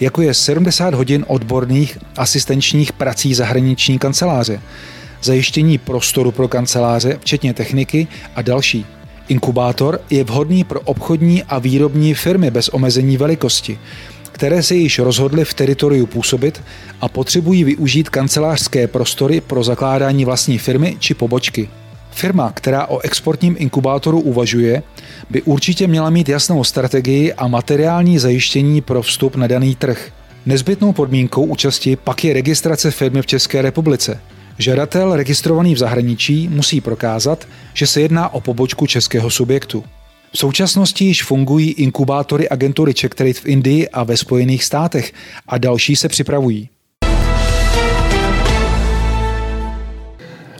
jako 0.00 0.22
je 0.22 0.34
70 0.34 0.94
hodin 0.94 1.24
odborných 1.28 1.98
asistenčních 2.16 2.92
prací 2.92 3.34
zahraniční 3.34 3.98
kanceláře, 3.98 4.60
zajištění 5.22 5.78
prostoru 5.78 6.30
pro 6.32 6.48
kanceláře, 6.48 7.18
včetně 7.20 7.54
techniky 7.54 8.06
a 8.34 8.42
další. 8.42 8.86
Inkubátor 9.28 10.00
je 10.10 10.24
vhodný 10.24 10.64
pro 10.64 10.80
obchodní 10.80 11.42
a 11.42 11.58
výrobní 11.58 12.14
firmy 12.14 12.50
bez 12.50 12.68
omezení 12.68 13.16
velikosti, 13.16 13.78
které 14.32 14.62
se 14.62 14.74
již 14.74 14.98
rozhodly 14.98 15.44
v 15.44 15.54
teritoriu 15.54 16.06
působit 16.06 16.62
a 17.00 17.08
potřebují 17.08 17.64
využít 17.64 18.08
kancelářské 18.08 18.86
prostory 18.88 19.40
pro 19.40 19.64
zakládání 19.64 20.24
vlastní 20.24 20.58
firmy 20.58 20.96
či 20.98 21.14
pobočky. 21.14 21.68
Firma, 22.16 22.52
která 22.54 22.86
o 22.86 22.98
exportním 22.98 23.56
inkubátoru 23.58 24.20
uvažuje, 24.20 24.82
by 25.30 25.42
určitě 25.42 25.86
měla 25.86 26.10
mít 26.10 26.28
jasnou 26.28 26.64
strategii 26.64 27.32
a 27.32 27.48
materiální 27.48 28.18
zajištění 28.18 28.80
pro 28.80 29.02
vstup 29.02 29.36
na 29.36 29.46
daný 29.46 29.74
trh. 29.74 30.10
Nezbytnou 30.46 30.92
podmínkou 30.92 31.44
účasti 31.44 31.96
pak 31.96 32.24
je 32.24 32.34
registrace 32.34 32.90
firmy 32.90 33.22
v 33.22 33.26
České 33.26 33.62
republice. 33.62 34.20
Žadatel 34.58 35.16
registrovaný 35.16 35.74
v 35.74 35.78
zahraničí 35.78 36.48
musí 36.48 36.80
prokázat, 36.80 37.48
že 37.74 37.86
se 37.86 38.00
jedná 38.00 38.34
o 38.34 38.40
pobočku 38.40 38.86
českého 38.86 39.30
subjektu. 39.30 39.84
V 40.32 40.38
současnosti 40.38 41.04
již 41.04 41.24
fungují 41.24 41.70
inkubátory 41.70 42.48
agentury 42.48 42.94
Czech 42.94 43.10
Trade 43.10 43.34
v 43.34 43.46
Indii 43.46 43.88
a 43.88 44.04
ve 44.04 44.16
Spojených 44.16 44.64
státech 44.64 45.12
a 45.48 45.58
další 45.58 45.96
se 45.96 46.08
připravují. 46.08 46.68